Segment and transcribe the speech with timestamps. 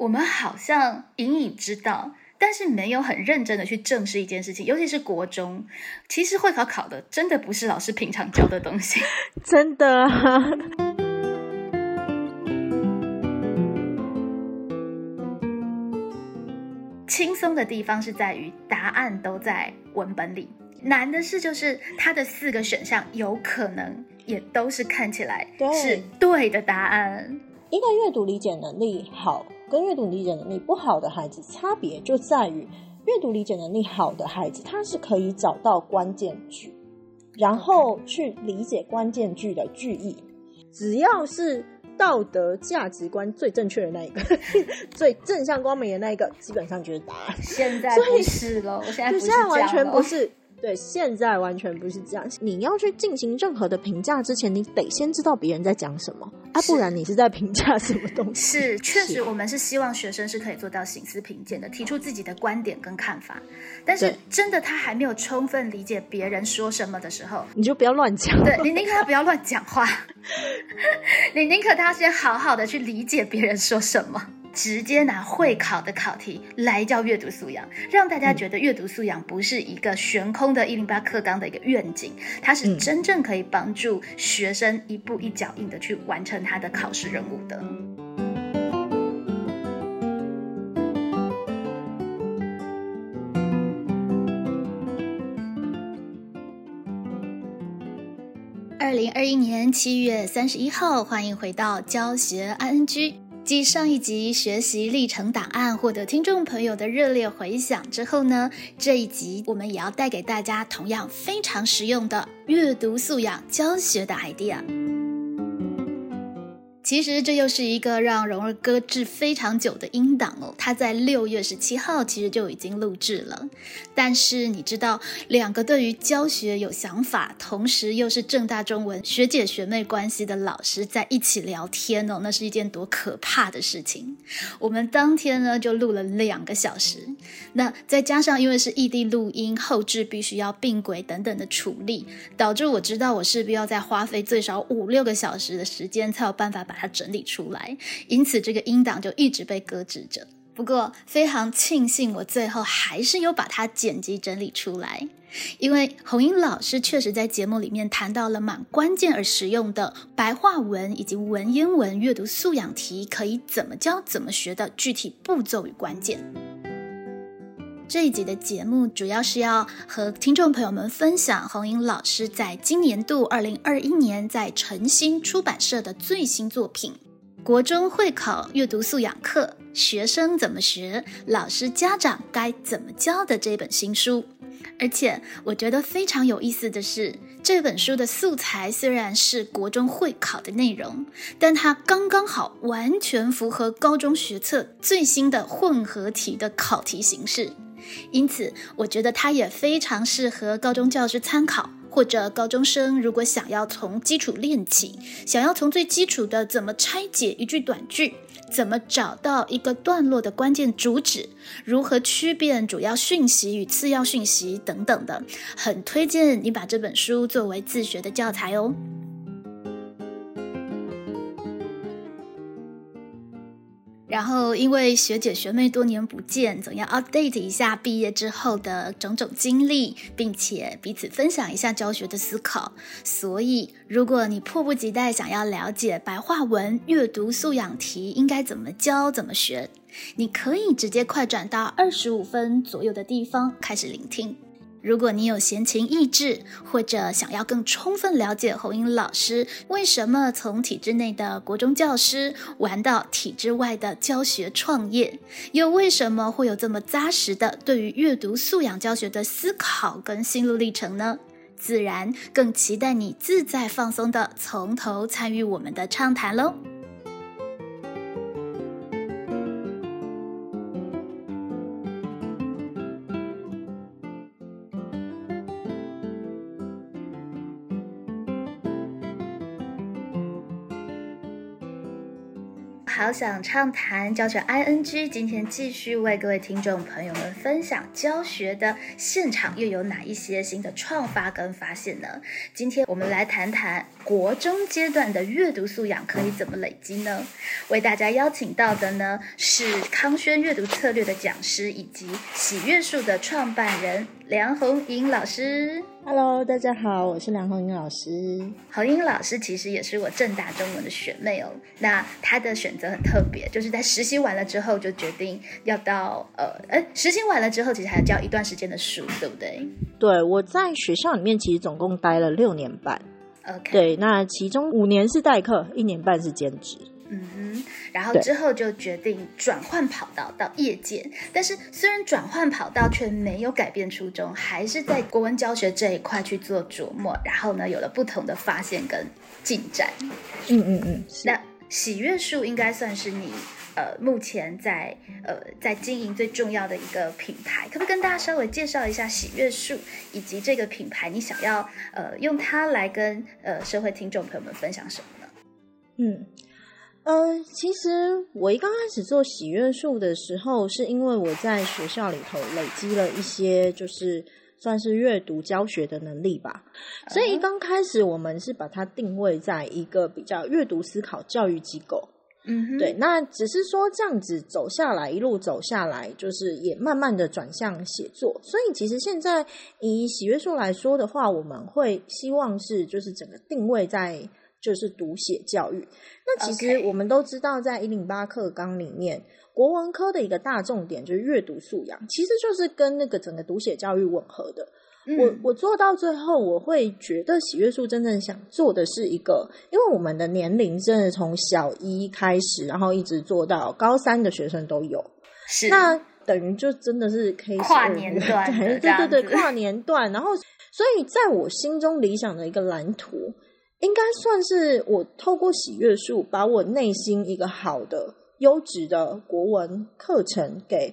[0.00, 5.66] 我们好像隐隐知道，但是没有很认真的去正视一件事情，尤其是国中，
[6.08, 8.98] 其实会考考的真的不是老师平常教的东西，
[9.44, 10.08] 真的。
[17.06, 20.48] 轻松的地方是在于答案都在文本里，
[20.80, 27.38] 难的是就是它的四个选项有可能也都是看起来是对的答案。
[27.68, 32.68] 一个阅读理解能力好跟阅读理解能力不好的孩子，差别就在于
[33.06, 36.74] 阅读理解能力好的孩子，他是可以找到关键句，
[37.38, 40.16] 然后去理解关键句的句意，
[40.72, 41.64] 只要是。
[41.98, 44.22] 道德价值观最正确的那一个，
[44.90, 47.36] 最正向光明的那一个，基本上就是答案。
[47.42, 50.30] 现在不是了，我现在现在完全不是。
[50.60, 52.26] 对，现在完全不是这样。
[52.40, 58.58] 你要去进行任何的评价之前，你得先知道别人在讲什么啊，不然你是在评价什么东西？
[58.60, 63.40] 是， 确实，我们是希望学生是可以做到醒思评鉴的，提出自己的观点跟看法。
[63.86, 68.42] 但是，真的他还没有充分理解别人说什么的时候，你就不要乱讲。
[68.44, 69.86] 对你宁可他不要乱讲话，
[71.34, 74.22] 你宁可他先好好的去理解别人说什么。
[74.52, 82.12] 直接拿会考的考题来教阅读素养，让大家觉得阅读素养不是一个悬空的“一零八课纲”的一个愿景，
[82.42, 87.62] 它是真正可以帮助学生一步一脚印的去完成他的考试任务的。
[98.78, 103.29] 二零二一年七月三十一号，欢迎回到教学 ING。
[103.50, 108.48] 继上一集学习历程档案获得听众朋友的热烈回响之后呢，
[108.78, 114.79] 这一集我们也要带给大家同样非常实用的阅读素养教学的 idea。
[116.90, 123.48] 其实这又是一个让蓉儿搁置非常久的音档哦，他在六月十七号其实就已经录制了。
[123.94, 134.16] 但是你知道，两个对于教学有想法，同时又是正大中文学姐学妹关系的老师在一起聊天哦，那是一件多可怕的事情。
[134.58, 137.06] 我们当天呢就录了两个小时，
[137.52, 142.04] 那再加上因为是异地录音，后置必须要并轨等等的处理，
[142.36, 146.79] 导致我知道我势必要再花费最少五六个小时的时间，才有办法把。
[146.80, 147.76] 它整理出来，
[148.08, 150.26] 因此这个音档就一直被搁置着。
[150.54, 155.08] 不过非常庆幸，我最后还是有把它剪辑整理出来，
[155.58, 166.59] 因为红英老师确实在节目里面谈到了蛮关键而实用的白话文以及文言文阅读素养题可以怎么教、怎么学的具体步骤与关键。
[167.90, 176.92] 这一集的节目主要是要和听众朋友们分享红英老师在今年度二零二一年在诚心出版社的最新作品
[177.42, 184.24] 《国中会考阅读素养课：学生怎么学，老师家长该怎么教》的这本新书。
[184.78, 191.06] 而且我觉得非常有意思的是，这本书的素材虽然是国中会考的内容，
[191.40, 197.50] 但它刚刚好完全符合高中学测最新的混合题的考题形式。
[198.10, 208.14] 因此，我觉得它也非常适合高中教师参考，或者高中生如果想要从基础练起，想要从最基础的怎么拆解一句短句，
[208.52, 211.28] 怎么找到一个段落的关键主旨，
[211.64, 215.22] 如何区辨主要讯息与次要讯息等等的，
[215.56, 218.74] 很推荐你把这本书作为自学的教材哦。
[224.20, 232.72] 然后，因为学姐学妹多年不见，总要 update 一下毕业之后的种种经历，并且彼此分享一下教学的思考。
[233.02, 239.70] 所以，如果你迫不及待想要了解白话文阅读素养题应该怎么教、怎么学，
[240.16, 244.36] 你可以直接快转到二十五分左右的地方开始聆听。
[244.82, 255.18] 如果你有闲情逸致，或者想要更充分了解红英老师为什么从体制内的国中教师玩到体制外的教学创业，
[255.52, 261.18] 又为什么会有这么扎实的对于阅读素养教学的思考跟心路历程呢？
[261.56, 266.54] 自然更期待你自在放松的从头参与我们的畅谈喽。
[283.00, 292.20] 好想畅谈教学 ING，今天继续为各位听众朋友们分享教学的现场又有哪一些新的创发跟发现呢？
[292.52, 297.26] 今天我们来谈谈国中阶段的阅读素养可以怎么累积呢？
[297.68, 305.82] 为大家邀请到的呢是康轩阅读策略的讲师以及喜悦树的创办人梁红英老师。
[306.04, 308.08] Hello，大家好，我是梁红英老师。
[308.72, 311.48] 红英老师其实也是我正大中文的学妹哦。
[311.80, 319.66] 那她的选择很特别，就是在实习完了之后就决定要到呃，哎，实习完了之后其实还要教一段时间的书，对不对？
[319.98, 323.02] 对，我在学校里面其实总共待了六年半。
[323.48, 326.78] OK，对，那其中五年是代课，一年半是兼职。
[327.12, 339.04] 嗯哼，然后之后就决定转换跑道到业界，但是虽然转换跑道，却没有改变初衷，还是在国文教学这一块去做琢磨，然后呢，有了不同的发现跟
[339.42, 339.90] 进展。
[340.48, 343.32] 嗯嗯嗯，那喜悦树应该算是你
[343.74, 349.76] 呃目前在呃在经营最重要的一个品牌，可不可以跟大家稍微介绍一下喜悦树
[350.12, 351.10] 以及这个品牌？
[351.10, 355.32] 你想要呃用它来跟呃社会听众朋友们分享什么呢？
[355.96, 356.26] 嗯。
[357.10, 364.24] 呃，其实我一刚开始做喜悦树的时候，是因为我在学校里头累积了一些，就是
[364.60, 366.62] 算是阅读教学的能力吧。
[367.12, 372.00] 所以一刚开始，我们是把它定位在一个比较阅读思考教育机构。
[372.44, 372.92] 嗯，对。
[372.92, 378.40] 那只是说这样子走下来，一路走下来，就是也慢慢的转向写作。
[378.44, 379.44] 所以其实现在
[379.80, 384.30] 以喜悦树来说的话，我们会希望是就是整个定位在。
[384.60, 385.86] 就是读写教育。
[386.26, 389.22] 那其实我们都知道，在一零八课纲里面，
[389.52, 394.66] 国文科的一个大重点就是阅读素养，其实就是跟那个整个读写教育吻合的。
[395.18, 405.04] 我我做到最后，我会觉得喜悦树真正想做的是一个，因为我们的年龄真的从小一开始，然后一直做到高三的学生都有。
[405.48, 410.12] 是，那等于就真的是可以跨年段，对对对，跨年段。
[410.12, 410.36] 然后，
[410.70, 413.16] 所以在我心中理想的一个蓝图。
[413.80, 420.92] 应该算是我透过喜悦树，把我内心一个好的、优质的国文课程给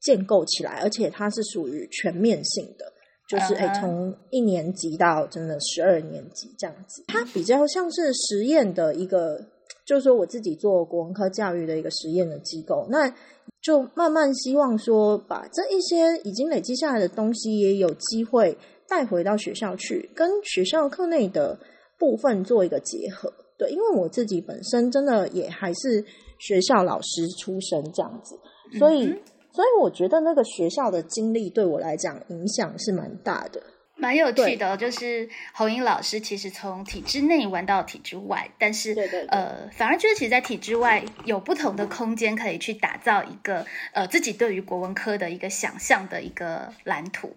[0.00, 2.92] 建构起来，而且它是属于全面性的，
[3.28, 9.44] 就是哎，从一年级到真的十二年级这样子，它比较像是实验的一个，
[9.84, 13.12] 就是说我自己做国文科教育的一个实验的机构，那
[13.60, 18.56] 就慢慢希望说，把这一些已经累积下来的东西，也有机会
[18.88, 21.58] 带回到学校去，跟学校课内的。
[21.98, 26.04] 部分做一个结合，对，因为我自己本身真的也还是
[26.38, 28.38] 学校老师出身这样子，
[28.78, 29.06] 所以，
[29.52, 33.60] 所以我觉得那个学校的经历对我来讲影响是蛮大的，
[33.96, 34.76] 蛮有趣的。
[34.76, 47.34] 就是侯英老师其实从体制内玩到体制外，但是对对，呃，反而就是其实，在体制外有不同的空间可以去打造一个呃自己对于国文科的一个想象的一个蓝图。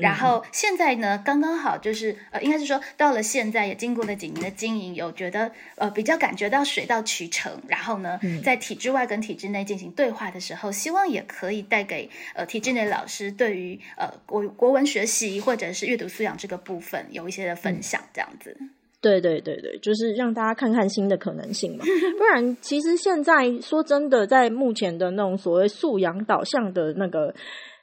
[0.00, 7.52] 然后现在呢，刚刚好就是呃，应该是说到了现在，也经过了几年的经营，有觉得呃比较感觉到水到渠成。
[7.66, 18.56] 然后呢，在体制外跟体制内进行对话的时候，希望也可以带给呃体制内老师对于呃国国文学习或者是阅读素养这个部分有一些的分享，这样子。
[19.00, 21.84] 对对对对，就是让大家看看新的可能性嘛。
[22.16, 27.34] 不然，其实现在说真的，在目前的那种所谓素养导向的那个。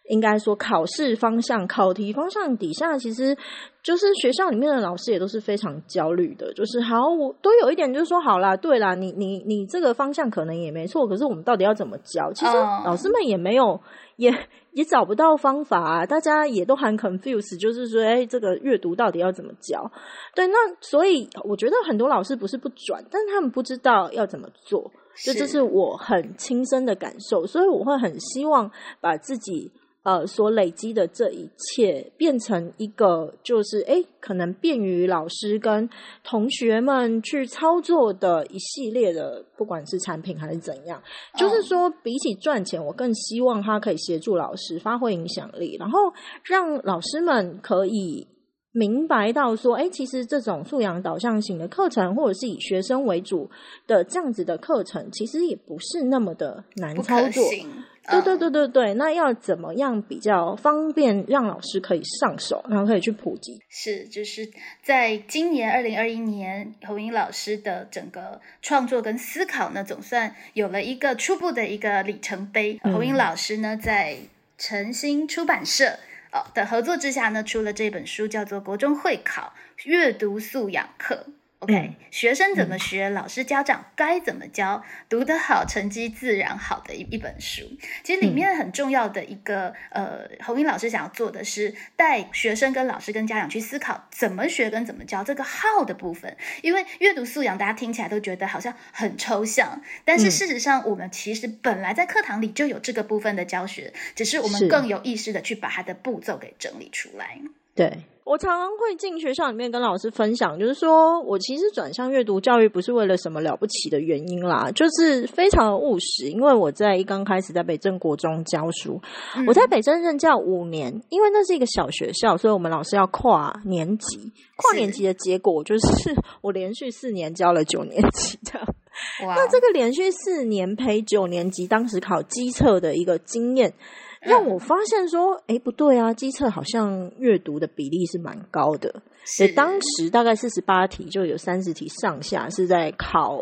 [0.10, 3.38] 应该说，考试方向、考题方向底下，其实
[3.84, 6.52] 就是学校里面的老师也都是非常焦虑的。
[6.56, 12.34] 就是好，我都有一点，就是说，好啦，对啦，你你你这个方向可能也没错，可是我们到底要怎么教？
[12.34, 13.80] 其实老师们也没有，
[14.16, 14.36] 也
[14.72, 16.04] 也找不到方法啊。
[16.04, 19.92] 大家也都很 confused，就是说，哎，这个阅读到底要怎么教？
[20.34, 24.92] 对，那所以我觉得很多老师不是不转，但是他们不知道要怎么做。
[25.24, 29.72] 就这是我很亲身的感受，所以我会很希望把自己。
[30.02, 35.88] 呃，所累积的这一切变成一个，就是哎，可能便于老师跟
[36.24, 41.04] 同学们去操作的一系列的，不管是产品还是怎样，
[41.38, 46.00] 就是说，比起赚钱，我更希望他可以协助老师发挥影响力，然后
[46.46, 48.26] 让老师们可以
[48.72, 53.50] 明白到说，哎，其实这种素养导向型的课程，或者是以学生为主
[53.86, 57.44] 的这样子的课程，其实也不是那么的难操作。
[58.10, 63.62] 对对对对对，那要怎么样比较方便让老师可以上手，然后可以去普及？
[63.70, 64.50] 是，就是
[64.84, 72.80] 在今年二零二一年，侯英老师的整个创作跟思考呢，总算有了一个初步的一个里程碑。
[72.84, 74.18] 侯英老师呢，在
[74.58, 76.00] 诚心出版社
[76.32, 79.54] 哦的合作之下呢，出了这本书，叫做《国中会考
[79.86, 81.26] 阅读素养课》。
[81.60, 87.64] OK，学生怎么学，老师家长该怎么教，读得好，成绩自然好的一一本书。
[88.02, 96.38] 其实里面很重要的一个，呃，红英老师想要做的是带学生跟老师跟家长去思考怎么学跟怎么教这个好的部分。
[96.62, 107.42] 因为阅读素养，大家听起来都觉得好像很抽象，但是事实上，我们其实本来在课堂里就有这个部分的教学，只是我们更有意识的去把它的步骤给整理出来。
[107.76, 107.98] 对。
[108.30, 116.30] 我常常会进学校里面跟老师分享，就是说我其实转向阅读教育不是为了什么了不起的原因啦，就是非常的务实。
[116.30, 119.02] 因为我在一刚开始在北镇国中教书，
[119.48, 128.60] 我在北镇任教五年，因为那是一个小学校，所以我们老师要跨年级，跨年级的结果就是我连续四年教了九年级的。
[129.22, 133.74] 那这个连续四年陪九年级，当时考基测的一个经验。
[134.22, 139.02] 让我发现说，哎，不对啊，机测好像阅读的比例是蛮高的。
[139.26, 143.42] 所以当时大概四十八题，就有三十题上下是在考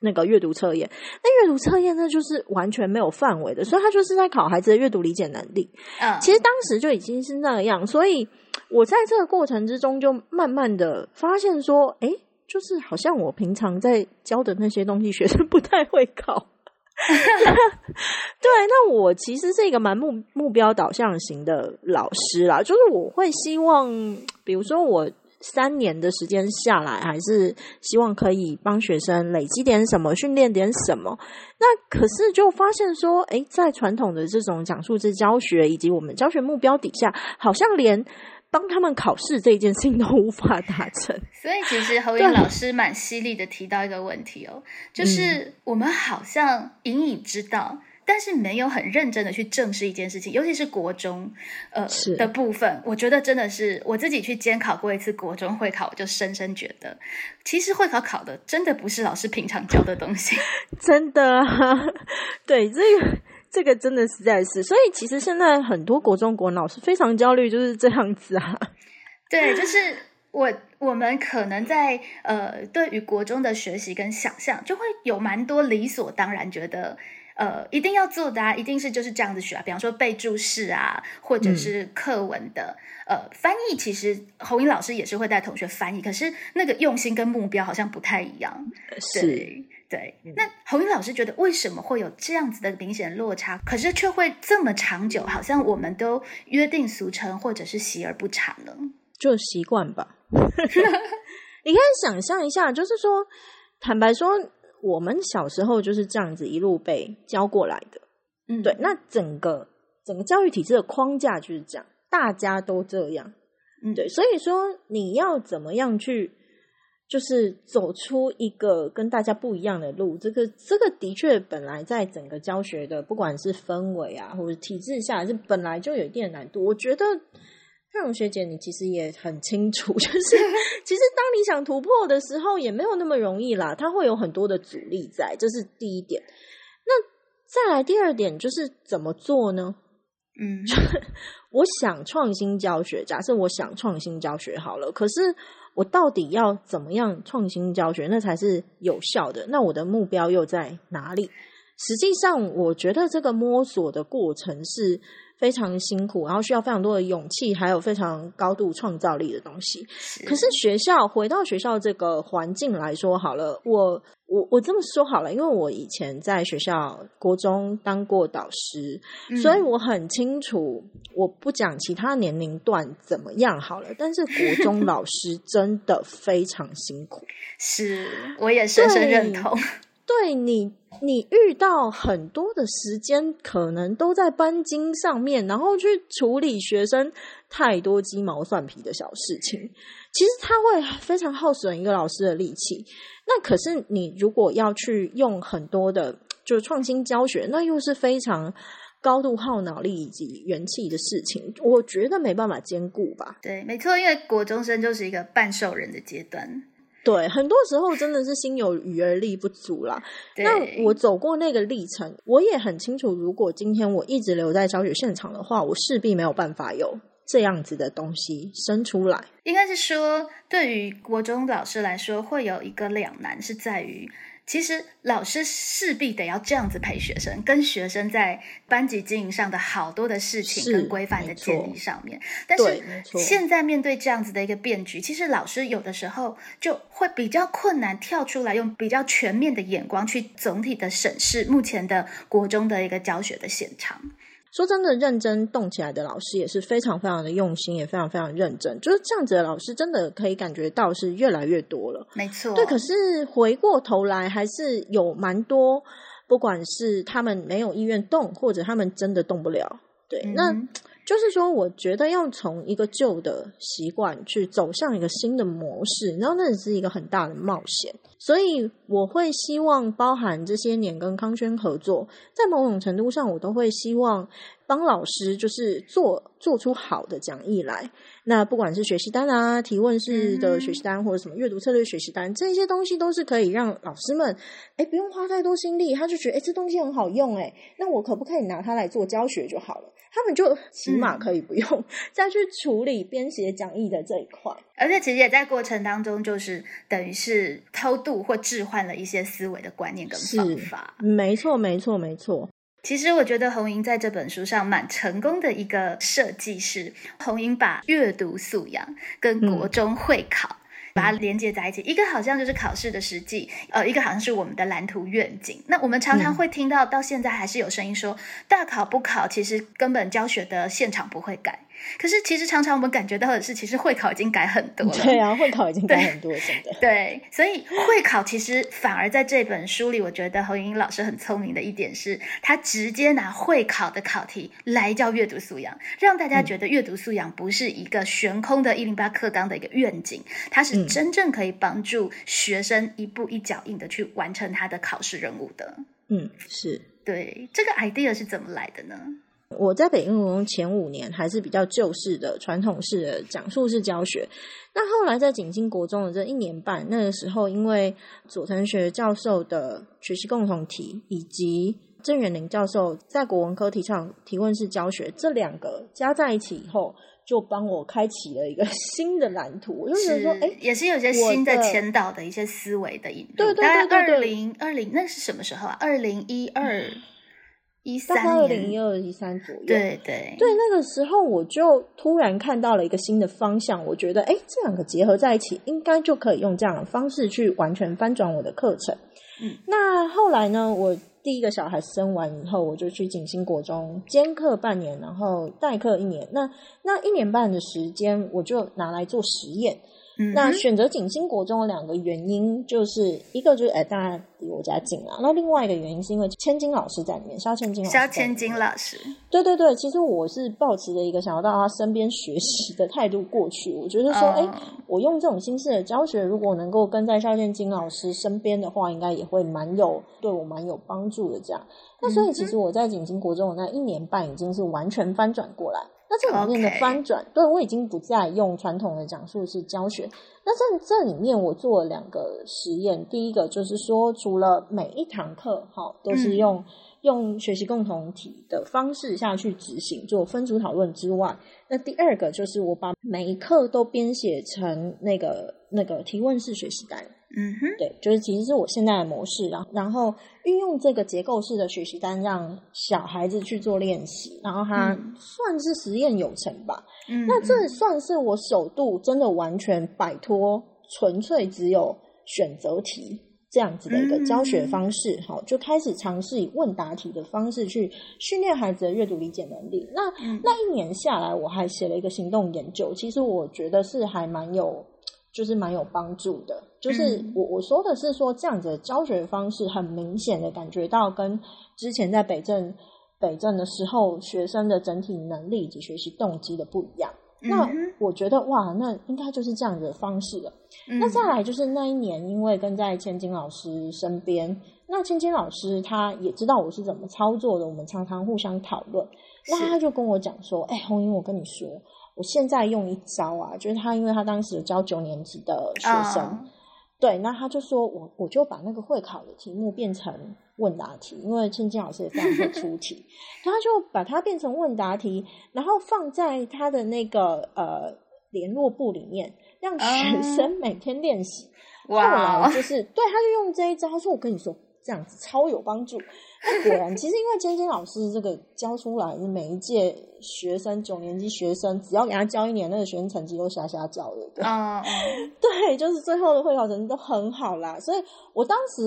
[0.00, 0.90] 那个阅读测验。
[1.22, 5.70] 那阅读测验呢，就是完全没有范围的，所以他就是在考孩子的阅读理解能力。
[6.00, 8.26] 嗯，其实当时就已经是那样，所以
[8.70, 12.08] 我在这个过程之中，就慢慢的发现说，哎，
[12.46, 16.46] 就是好像我平常在教的那些东西，学生不太会考。
[17.06, 25.10] 对，那我其实是一个蛮目目标导向型的老师啦，就是我会希望，比如说我
[25.40, 31.18] 三年的时间下来，还是希望可以帮学生累积点什么，训练点什么。
[31.58, 38.04] 那可是就发现说，哎，在传统的这种讲述式教学以及我们教学目标底下，好像连。
[38.50, 44.62] 帮他们考试这一件事情都无法达成，所以其实侯 云老师蛮犀利的提到一个问题哦，
[44.92, 51.30] 就是我们好像隐隐知道，但是没有很认真的去正视一件事情，尤其是国中
[51.70, 51.86] 呃
[52.16, 56.96] 的部分，我觉得真的是我自己去监考过一次国中会考，我就深深觉得，
[57.44, 60.36] 其实会考考的真的不是老师平常教的东西，
[60.80, 61.42] 真的，
[62.46, 63.18] 对这个。
[63.50, 68.58] 这个真的实在是，所以其实现在很多国中国老师非常焦虑，就是这样子啊。
[69.30, 69.96] 对，就是
[70.30, 76.96] 我我们可能在呃，对于国中的学习跟想象，就会有蛮多理所当然觉得，
[77.36, 79.62] 呃，一定要做的啊，一定是就是这样子学啊。
[79.64, 82.76] 比方说背注释啊，或者是课文的
[83.06, 88.66] 呃翻译，其实红英老师也是会带同学翻译，可是那个用心跟目标好像不太一样。
[89.00, 89.64] 是。
[89.88, 95.24] 对，那侯英老师觉得为什么会有这样子的明显落差，可是却会这么长久？
[95.24, 98.76] 好像我们都约定俗成，或者是习而不长呢？
[99.16, 100.16] 就习惯吧。
[100.32, 103.24] 你可以想象一下，就是说，
[103.78, 104.36] 坦白说，
[104.82, 108.00] 我们小时候就是这样子一路被教过来的。
[108.48, 108.76] 嗯，对。
[108.80, 109.68] 那整个
[110.04, 113.32] 整个教育体制的框架就是这样，大家都这样。
[113.84, 114.08] 嗯，对。
[114.08, 116.32] 所以说，你要怎么样去？
[117.08, 126.64] 就是走出一个跟大家不一样的路，这个这个的确本来在整个教学的不管是氛围啊，或者体制下是本来就有一定的难度。
[126.64, 127.04] 我觉得
[127.96, 130.20] 佩蓉学姐你其实也很清楚， 就是
[130.84, 136.22] 其实当你想突破的时候，也没有那么容易啦，它会有很多的阻力在，这是第一点。
[136.84, 137.02] 那
[137.46, 139.74] 再来第二点就是怎么做呢？
[140.38, 140.60] 嗯，
[141.50, 145.34] 我想创新教学，假设我想创新教学好了，可是。
[145.76, 149.46] 我到底要怎么样创新教学，那才是有效的？
[149.50, 151.30] 那我的目标又在哪里？
[151.76, 154.98] 实际上，我觉得这个摸索的过程是
[155.38, 159.86] 非常辛苦，然后需要非常多的勇气，还有非常高度创造力的东西。
[160.24, 164.02] 可是学校回到学校这个环境来说，好了，我。
[164.28, 169.00] 我我这么说好了，因为我以前在学校国中当过导师，
[169.40, 170.82] 所以我很清楚。
[171.14, 177.24] 我不讲其他年龄段怎么样好了，但是国中 老师真的非常辛苦。
[177.60, 178.08] 是，
[178.40, 179.56] 我也深深认同。
[180.06, 180.72] 对你，
[181.02, 187.10] 你遇到很多的时间，可能都在班经上面，然后去处理学生
[187.50, 189.60] 太多鸡毛蒜皮的小事情。
[190.12, 192.84] 其实他会非常耗损一个老师的力气。
[193.26, 198.54] 那可是你如果要去用很多的，就是创新教学，那又是非常
[199.02, 203.38] 高度耗脑力以及元气的事情，我觉得没办法兼顾吧。
[203.42, 206.62] 对，没错，因为国中生就是一个半兽人的阶段。
[207.06, 210.02] 对，很多时候真的是心有余而力不足啦。
[210.36, 216.98] 那我走过那个历程，我也很清楚，如果今天我一直留在教学现场的话，我势必没有办法有。
[217.28, 224.08] 这样子的东西生出来，应该是说，对于国中老师来说，会有一个两难，是在于
[224.46, 232.20] 其实老师势必得要这样子陪学生，跟学生在班级经营上的好多的事情跟规范的建立上面。
[232.46, 232.80] 但是
[233.18, 244.00] 现在面对这样子的一个变局，其实老师有的时候就会比较困难，跳出来用比较全面的眼光去总体的审视目前的国中的一个教学的现场。
[244.56, 248.80] 说真的，认真动起来的老师也是非常非常的用心，也非常非常认真。
[248.80, 252.06] 就是这样子的老师，真的可以感觉到是越来越多了。
[252.14, 252.64] 没错，对。
[252.64, 255.82] 可是回过头来，还是有蛮多，
[256.26, 259.78] 不管是他们没有意愿动，或者他们真的动不了。
[260.08, 260.50] 对，那
[261.06, 267.94] 就是说，我觉得要从一个旧的习惯去走向一个新的模式，然后那是一个很大的冒险。
[268.18, 274.28] 所以我会希望包含这些年跟康轩合作，在某种程度上，我都会希望
[274.66, 277.88] 帮老师就是做做出好的讲义来。
[278.28, 284.36] 那不管是学习单啊、提问式的学习单，或者什么阅读策略学习单，这些东西都是可以让老师们
[284.76, 289.92] 哎不用花太多心力，他就觉得哎这东西很好用哎，那我可不可以拿它来做教学就好了？
[290.12, 294.50] 他们就起码可以不用再去处理编写讲义的这一块。
[294.74, 300.96] 而且其实也在过程当中，就是等于是偷渡或置换了一些思维的观念跟方法。
[301.00, 302.48] 没错，没错，没错。
[302.86, 310.58] 其实我觉得红英在这本书上蛮成功的一个设计是，红英把阅读素养跟国中会考。
[310.94, 315.62] 把它连接在一起，一个好像就是考试的实际，呃，一个好像是我们的蓝图愿景。
[315.66, 318.16] 那我们常常会听到，到现在还是有声音说，
[318.48, 321.65] 大考不考，其实根本教学的现场不会改。
[321.98, 325.02] 可是，其实常常我们感觉到的是，其实会考已经改很多了。
[325.02, 326.72] 对啊，会考已经改很多，真的。
[326.80, 345.76] 对，所以会考其实反而在这本书里，我觉得侯莹莹老师很聪明的一点是，他直接拿会考的考题来教阅读素养，让大家觉得阅读素养不是一个悬空的“一零八课纲”的一个愿景，它是真正可以帮助学生一步一脚印的去完成他的考试任务的。
[346.08, 347.48] 嗯，是对。
[347.52, 349.00] 这个 idea 是怎么来的呢？
[349.50, 354.28] 我在北英国中前五年还是比较旧式的传统式的讲述式教学，
[354.74, 357.94] 那后来在景星国中的这一年半，那个时候因为
[358.26, 369.82] 佐藤学教授的学习共同体以及郑元林教授在国文科提倡提问式教学，这两个加在一起以后，就帮我开启了一个新的蓝图。
[369.82, 373.36] 我就觉得说，哎，也是有些新的前导的一些思维的引入。
[373.36, 375.76] 对对对对，二零二零那是什么时候啊？
[375.80, 376.90] 二零一二。
[377.86, 388.92] 一三二零一二一三左右，对对对，那个时候我就突然看到了一个新的方向，我觉得哎，这两个结合在一起，应该就可以用这样的方式去完全翻转我的课程。
[389.40, 396.26] 嗯，那后来呢，我第一个小孩生完以后，我就去景星国中兼课半年，然后代课一年。
[396.32, 396.50] 那
[396.82, 399.78] 那一年半的时间，我就拿来做实验。
[400.34, 405.18] 那选择景星国中的两个原因，就是一个就是哎，当然离我家近啊。
[405.20, 407.98] 那另外一个原因是因为千金老师在里面，肖千金老师。
[407.98, 408.96] 肖千金老师，
[409.30, 413.74] 对对对，其实我是抱持着一个想要到他身边学习的态度过去。
[413.74, 414.48] 我觉得说，哎，
[414.86, 421.40] 我用这种新式的教学，如果能够跟在肖千金老师身边的话，应该也会蛮有对我蛮有帮助的。
[421.40, 421.66] 这样，
[422.00, 425.80] 那所以其实我在景星国中的那一年半，已经是完全翻转过来。
[426.08, 430.08] 那这里面的翻转，对我已经不再用传统的讲述式教学。
[430.44, 433.04] 那在这里面，我做了两个实验。
[433.08, 436.64] 第一个就是说，除了每一堂课哈都是用
[437.00, 441.36] 用学习共同体的方式下去执行做分组讨论之外，
[441.68, 447.04] 那第二个就是我把每一课都编写成那个那个提问式学习单。
[447.36, 456.84] 嗯哼，对，就是其实是我现在的模式，然后然后运用这个结构式的学习单，让小孩子去做练习，然后他算是实验有成吧。
[457.10, 460.62] 嗯，那这算是我首度真的完全摆脱
[460.96, 461.94] 纯粹只有
[462.26, 469.86] 选择题这样子的一个教学方式，好，就开始尝试以问答题的方式去训练孩子的阅读理解能力。
[469.92, 470.02] 那
[470.42, 474.82] 那一年下来，我还写了一个行动研究，其实我觉得是还蛮有。
[475.36, 481.38] 就是蛮有帮助的，就是我我说的是说这样子的教学方式，很明显的感觉到跟
[481.76, 482.74] 之前在北镇
[483.20, 487.10] 北镇的时候，学生的整体能力以及学习动机的不一样。
[487.42, 487.68] 那
[487.98, 490.50] 我觉得哇，那应该就是这样子的方式了。
[490.98, 499.06] 那再来就是那一年，因为跟在千金老师身边，那千金老师他也知道我是怎么操作的，我们常常互相讨论。
[499.50, 501.68] 那他就跟我讲说：“哎，红英，我跟你说。”
[502.16, 506.44] 我现在用一招啊，就是他，因为他当时教九年级的学生，
[506.98, 513.04] 对，那他就说我我就把那个会考的题目变成问答题，因为千金老师也非常会出题，
[513.44, 517.94] 他就把它变成问答题，然后放在他的那个呃
[518.30, 521.50] 联络簿里面，让学生每天练习。
[521.86, 525.98] 后来就是对，他就用这一招，他说：“我跟你说。”这样子超有帮助。
[526.48, 534.20] 那果然，其实因为尖尖老师这个教出来，每一届学生九年级学生，只要给他教一年，那个学生成绩都瞎瞎教的。
[534.32, 534.44] 对，
[535.42, 537.80] 对，就是最后的会考成绩都很好啦。
[537.80, 538.82] 所以我当时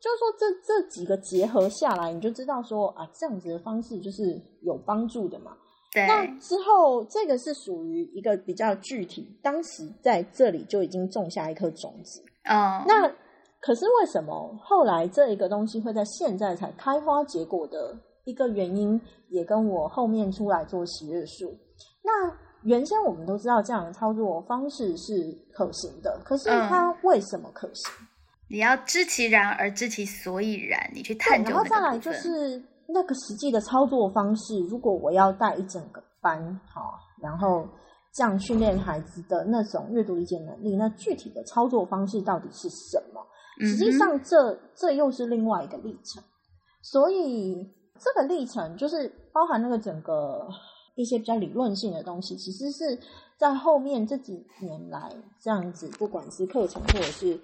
[0.00, 5.52] 就是说，这这几个结合下来，你就知道说啊，这样子的方式就是有帮助的嘛。
[5.92, 6.04] 对。
[6.06, 12.24] 那之后，这个是属于一个比较具体，当时在这里就已经种下一颗种子。
[12.42, 12.82] 嗯。
[12.88, 13.08] 那。
[13.60, 21.52] 可是为什么后来这一个东西会在现在才开花结果的一个原因，也跟我后面出来做喜悦树。
[22.02, 25.12] 那原先我们都知道这样的操作方式是
[25.52, 27.92] 可行的，可是它为什么可行？
[28.50, 31.50] 你要知其然而知其所以然，你去探究。
[31.50, 37.68] 然后再来就是那个实际的操作方式，如果我要带一整个班，好，然后
[38.12, 43.20] 这样训练孩子的那种阅读理解能力，那具体的操作方式到底是什么？
[43.60, 46.22] 实际上，这这又是另外一个历程，
[46.82, 47.66] 所以
[47.98, 50.46] 这个历程就是包含那个整个
[50.94, 52.98] 一些比较理论性的东西，其实是
[53.36, 57.40] 在后面这几年来这样子，不管是课程或者是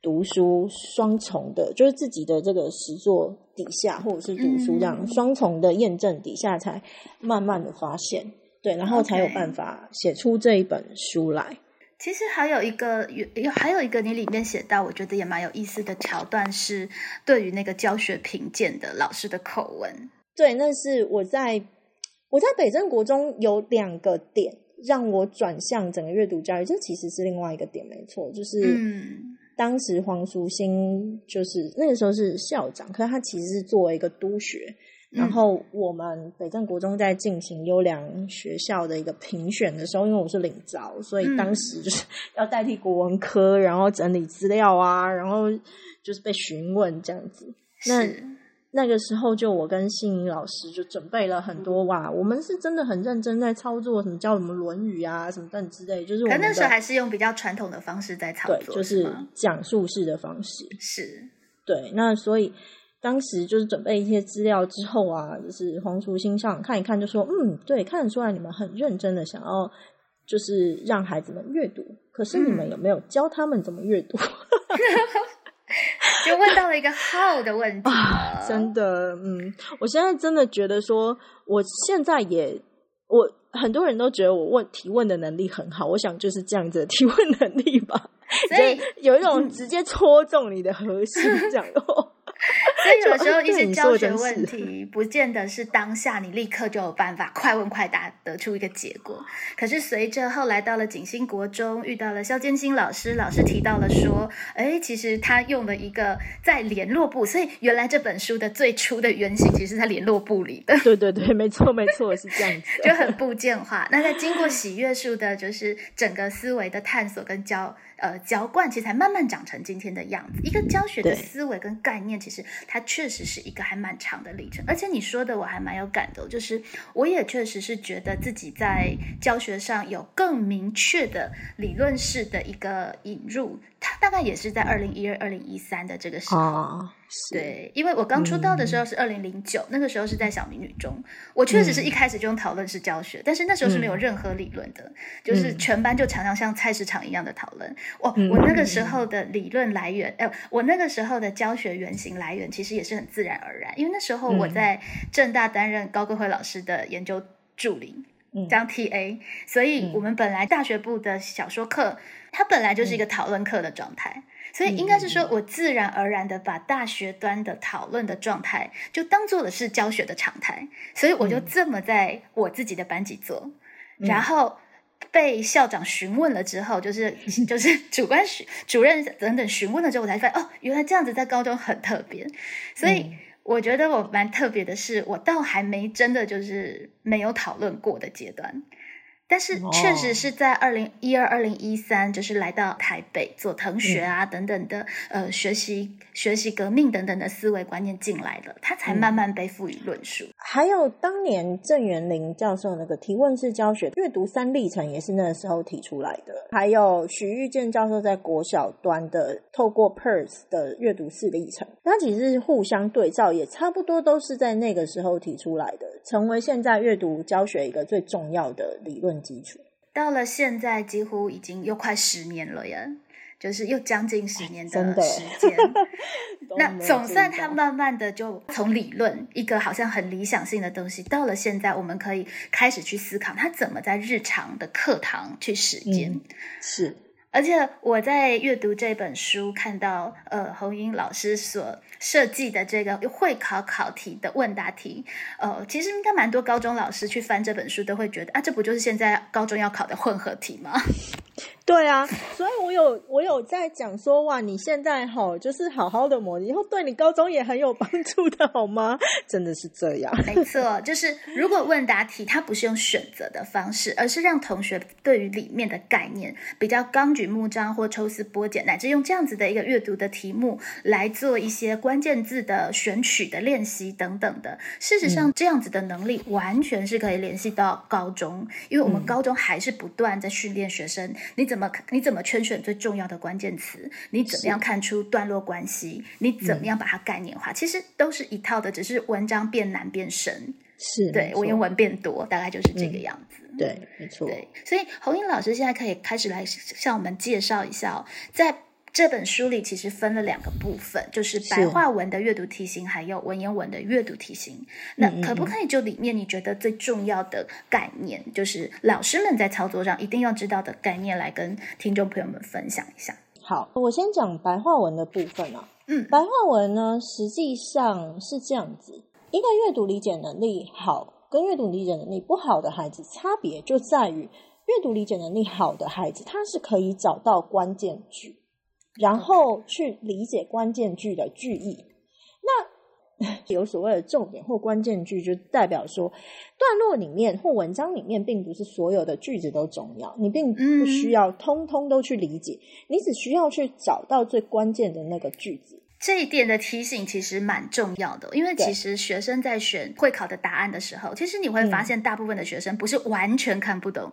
[0.00, 6.82] 读书双重的，就是自己的这个实作底下，或者是读书这样双重的验证底下，才
[7.20, 11.58] 慢慢的发现，对，然后才有办法写出这一本书来。
[11.98, 16.88] 其实还有一个有有还有一个你里面写到，我觉得也蛮有意思的桥段是
[17.26, 20.08] 对于那个教学评鉴的老师的口吻。
[20.36, 21.60] 对，那是我在
[22.30, 24.56] 我在北镇国中有两个点
[24.86, 28.78] 让我转向整个阅读教育，这其实是另外一个点，没错，就是
[29.56, 34.72] 当时黄淑欣就是那个时候是校长，可是他其实是作为一个督学。
[35.10, 42.04] 然后我们北镇国中在进行优良学校的一个评选的时候，因为我是领招，所以当时就是
[42.36, 45.50] 要代替国文科，然后整理资料啊，然后
[46.02, 47.50] 就是被询问这样子。
[47.86, 48.06] 那
[48.72, 60.66] 那个时候，就我跟信怡老师就准备了很多哇，我们是真的很认真在操作，什么教什么《论语》啊，什么等之类，就是我们那时候还是用比较传统的方式在操作，就是讲述式的方式。
[60.78, 61.24] 是
[61.64, 62.52] 对，那所以。
[63.00, 69.70] 当时就是准备一些资料之后啊，就是黄楚欣上看一看，就说：“嗯，对，看得出来你们很认真的想要，
[70.26, 71.84] 就是让孩子们阅读。
[72.10, 74.18] 可是你们有没有教他们怎么阅读？”
[76.26, 77.90] 就问到了一个 how 的问题。
[78.48, 82.60] 真的，嗯，我现在真的觉得说，我现在也，
[83.06, 88.10] 我很多人都觉得我问提问的能力很好，我想就是这样子的提问能力吧，
[88.56, 92.12] 所以有一种直接戳中你的核心这样的话。
[92.82, 99.24] 所以有时候一些教学问题，不见得是当下你立刻就有办法快问快答得出一个结果。
[99.56, 110.78] 可是随着后来到了景兴国中，遇到了肖建新老师，老师提到了说，哎，其实他用了一个在联络部，所以原来这本书的最初的原型其实是在联络部里的。
[110.84, 113.88] 对对对，没错没错，是这样子， 就很部件化。
[113.90, 117.76] 那在经过喜悦树的，就是整个思维的探索跟教。
[118.00, 120.40] 呃，浇灌其实才慢慢长成今天的样子。
[120.44, 124.62] 一个教学的思维跟概念，其实它确实是一个还蛮长的历程。
[124.68, 133.58] 而且你说的我还蛮有感的，就是我也确实是觉得自己在教学上有更明确的理论式的一个引入。
[133.90, 136.88] 它大概也是在二零一二、二零一三的这个时候。
[137.32, 144.92] 对，因为我刚出道的时候是二零零九，那个时候是在小明女中，我确实是一开始就用讨论式教学，但是那时候是没有任何理论的，
[145.24, 147.74] 就是全班就常常像菜市场一样的讨论。
[147.98, 154.78] 我我那个时候的理论来源，呃，我那个时候的教学原型来源其实也是很自然而然，因为那时候我在
[155.10, 157.22] 正大担任高贵辉老师的研究
[157.56, 158.04] 助理，
[158.48, 161.98] 当 TA，所以我们本来大学部的小说课，
[162.32, 164.22] 它本来就是一个讨论课的状态。
[164.50, 173.50] 所以应该是说，我自然而然的把大学端的讨论的状态，就当做的是教学的常态，所以我就这么在我自己的班级做，
[173.98, 174.58] 然后
[175.12, 177.10] 被校长询问了之后，就是
[177.46, 178.24] 就是主观
[178.66, 182.26] 主任等等询问了之后，我才发现哦，原来这样子在高中很特别。
[182.74, 183.14] 所以
[183.48, 188.62] 我觉得我蛮特别的是，我倒还没真的就是没有讨论过的阶段。
[189.26, 200.26] 但是确实是在二零一二、二零一三，就是来到台北做腾学啊等等的，呃，学习学习革命等等的思维观念进来了，他才慢慢被赋予论述。
[200.50, 206.32] 还有当年郑元林教授那个提问式教学阅读三历程，也是那个时候提出来的。
[206.50, 219.20] 还有许玉健教授在国小端的透过 PERS 的阅读四历程，它其实是互相对照，也差不多都是在那个时候提出来的，成为现在阅读教学一个最重要的理论。
[219.20, 219.58] 基础
[219.92, 222.88] 到了现在，几乎已经又快十年了耶。
[223.38, 225.56] 就是又将近十年的时间。
[226.58, 236.12] 那总算他慢慢的就从理论一个好像很理想性的东西，到了现在，我们可以开始去思考他怎么在日常的课堂去实践。
[236.12, 236.20] 嗯
[236.60, 236.96] 是
[237.30, 245.04] 而且我在阅读这本书，看到呃红英老师所设计的这个会考考题的问答题，
[245.38, 250.80] 呃，其实应该蛮多高中老师去翻这本书都会觉得啊，这不就是现在高中要考的混合题吗？
[251.68, 258.98] 对啊，所以我有我有在讲说，哇，你现在好就是好好的磨，以后对你高中也很有帮助的，好吗？
[259.28, 274.58] 真的是这样，没错，就是如果问答题它不是用选择的方式，而是让同学对于里面的概念比较纲举目张或抽丝剥茧，乃至用这样子的一个阅读的题目来做一些关键字的选取的练习等等的。
[274.80, 281.57] 事实上，这样子的能力完全是可以联系到高中，因为我们高中还是不断在训练学生，你怎么
[281.90, 290.54] 你怎么圈选最重要的关键词，你怎么样看出段落关系，你怎么样把它概念化，其实都是一套的，只是文章变难变深。
[290.80, 293.42] 是对，文言文变多，大概就是这个样子。
[293.58, 298.54] 对，没错，对，所以红英老师现在可以开始来向我们介绍一下、哦，在
[298.92, 304.66] 这本书里其实分了两个部分，就是白话文的阅读题型，还有文言文的阅读题型。
[304.96, 313.16] 那可不可以就里面你觉得最重要的概念，就是老师们在操作上一定要知道的概念，来跟听众朋友们分享一下？
[313.42, 315.68] 好，我先讲白话文的部分啊。
[315.86, 318.92] 嗯白话文呢，实际上是这样子：
[319.30, 328.36] 一个阅读理解能力好跟阅读理解能力不好的孩子，差别就在于阅读理解能力好的孩子，他是可以找到关键句，
[328.98, 331.84] 然后去理解关键句的句意。
[332.42, 332.78] 那
[333.48, 345.82] 有所谓的重点或关键句，就代表说段落里面或文章里面，并不是所有的句子都重要，你并不需要通通都去理解，你只需要去找到最关键的那个句子。
[346.00, 354.12] 这一点的提醒其实蛮重要的，因为其实学生在选会考的答案的时候，其实你会发现大部分的学生不是完全看不懂，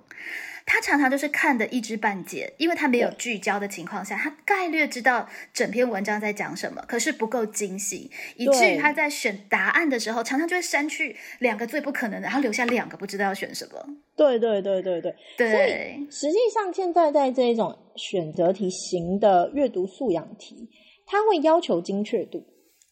[0.66, 13.80] 他常常就是看的一知半解，因为他没有聚焦的情况下，他概略知道整篇文章在讲什么，可是不够精细，以至于他在选答案的时候，常常就会删去两个最不可能的，然后留下两个不知道要选什么。
[14.18, 20.68] 对对对对对，对，实际上现在在这一种选择题型的阅读素养题，
[21.06, 22.44] 它会要求精确度。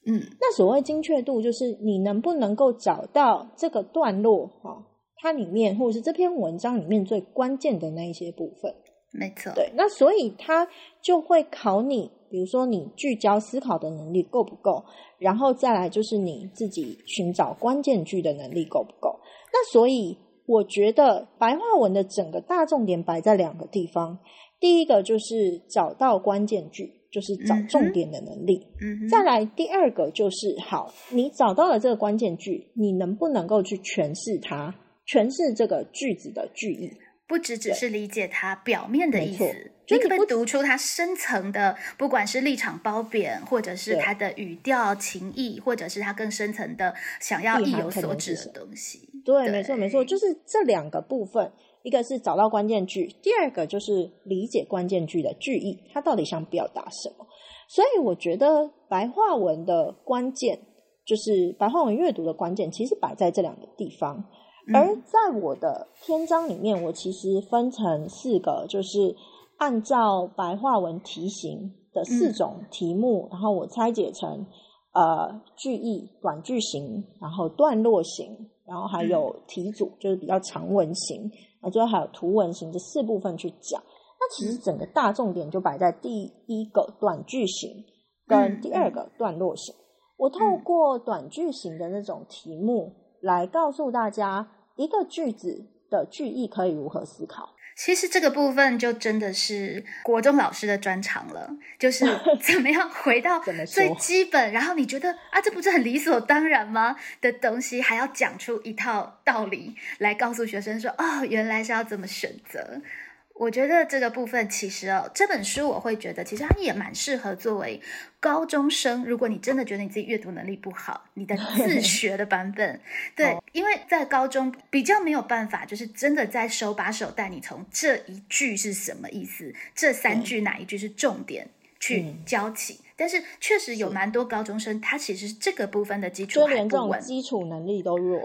[0.05, 8.75] 嗯，那所谓精确度，就是你能不能够找到这个段落哈、它里面或者是这篇文章里面最关键的那一些部分。
[9.11, 9.53] 没错。
[9.55, 10.67] 对，那所以它
[11.01, 14.83] 就会考你，比如说你聚焦思考的能力够不够，
[15.19, 19.17] 然后再来就是你自己寻找关键句的能力够不够。
[19.53, 24.19] 那所以我觉得白话文的整个大重点摆在两个地方，
[24.59, 28.67] 第一个就是找到关键句，就是找重点的能力。
[29.07, 34.73] 再来第二个就是，好，你找到了这个关键句，你能不能够去诠释它，
[35.07, 36.91] 诠释这个句子的句意？
[37.25, 39.45] 不只只是理解它表面的意思，
[39.89, 49.09] 你可不可以就你不读出它深层的，不管是立场褒贬，或者是它的语调、情意，或者是它更深层的想要意有所指的东西。
[49.23, 51.49] 对，对没错，没错，就是这两个部分，
[51.83, 57.27] 一个是找到关键句，第二个就是理解关键句的句意，它到底想表达什么。
[57.69, 60.59] 所以我觉得白话文的关键，
[61.05, 64.17] 就是白话文阅读的关键，其实摆在这两个地方。
[64.65, 69.13] 嗯而在我的篇章里面，我其实分成四个，就是
[69.57, 74.47] 按照白话文题型的四嗯种题目，然后我拆解成
[74.93, 81.29] 呃句意、短句型，然后段落型，然后还有题组，就是比较长文型，
[81.63, 83.81] 啊，最后还有图文型这四部分去讲。
[84.19, 87.83] 那其实整个大重点就摆在第一个短句型
[88.27, 89.73] 跟第二个段落型。
[90.17, 97.49] 我透过短句型的那种题目来告诉大家，一个句子的句意可以如何思考。
[97.75, 102.05] 其实这个部分就真的是国中老师的专长了，就是
[102.41, 112.81] 怎么样回到最基本，然后你觉得啊，这不是很理所当然吗的东西，还要讲出一套道理来告诉学生说，哦，原来是要怎么选择。
[113.33, 117.81] 我觉得这个部分其实哦，这本书我会觉得其实它也蛮适合作为
[118.19, 119.03] 高中生。
[119.05, 122.79] 如果你真的觉得你自己阅读能力不好，你的 自学的版本，
[123.15, 131.49] 对，因为在高中比较没有办法，就是真的在手把手带你从这一句是什么意思，这三句哪一句是重点
[131.83, 132.79] 去嗯教起。
[132.95, 137.01] 但是确实有蛮多高中生，他其实这个部分的基础就连这种还不稳。
[137.01, 138.21] 基础能力都弱。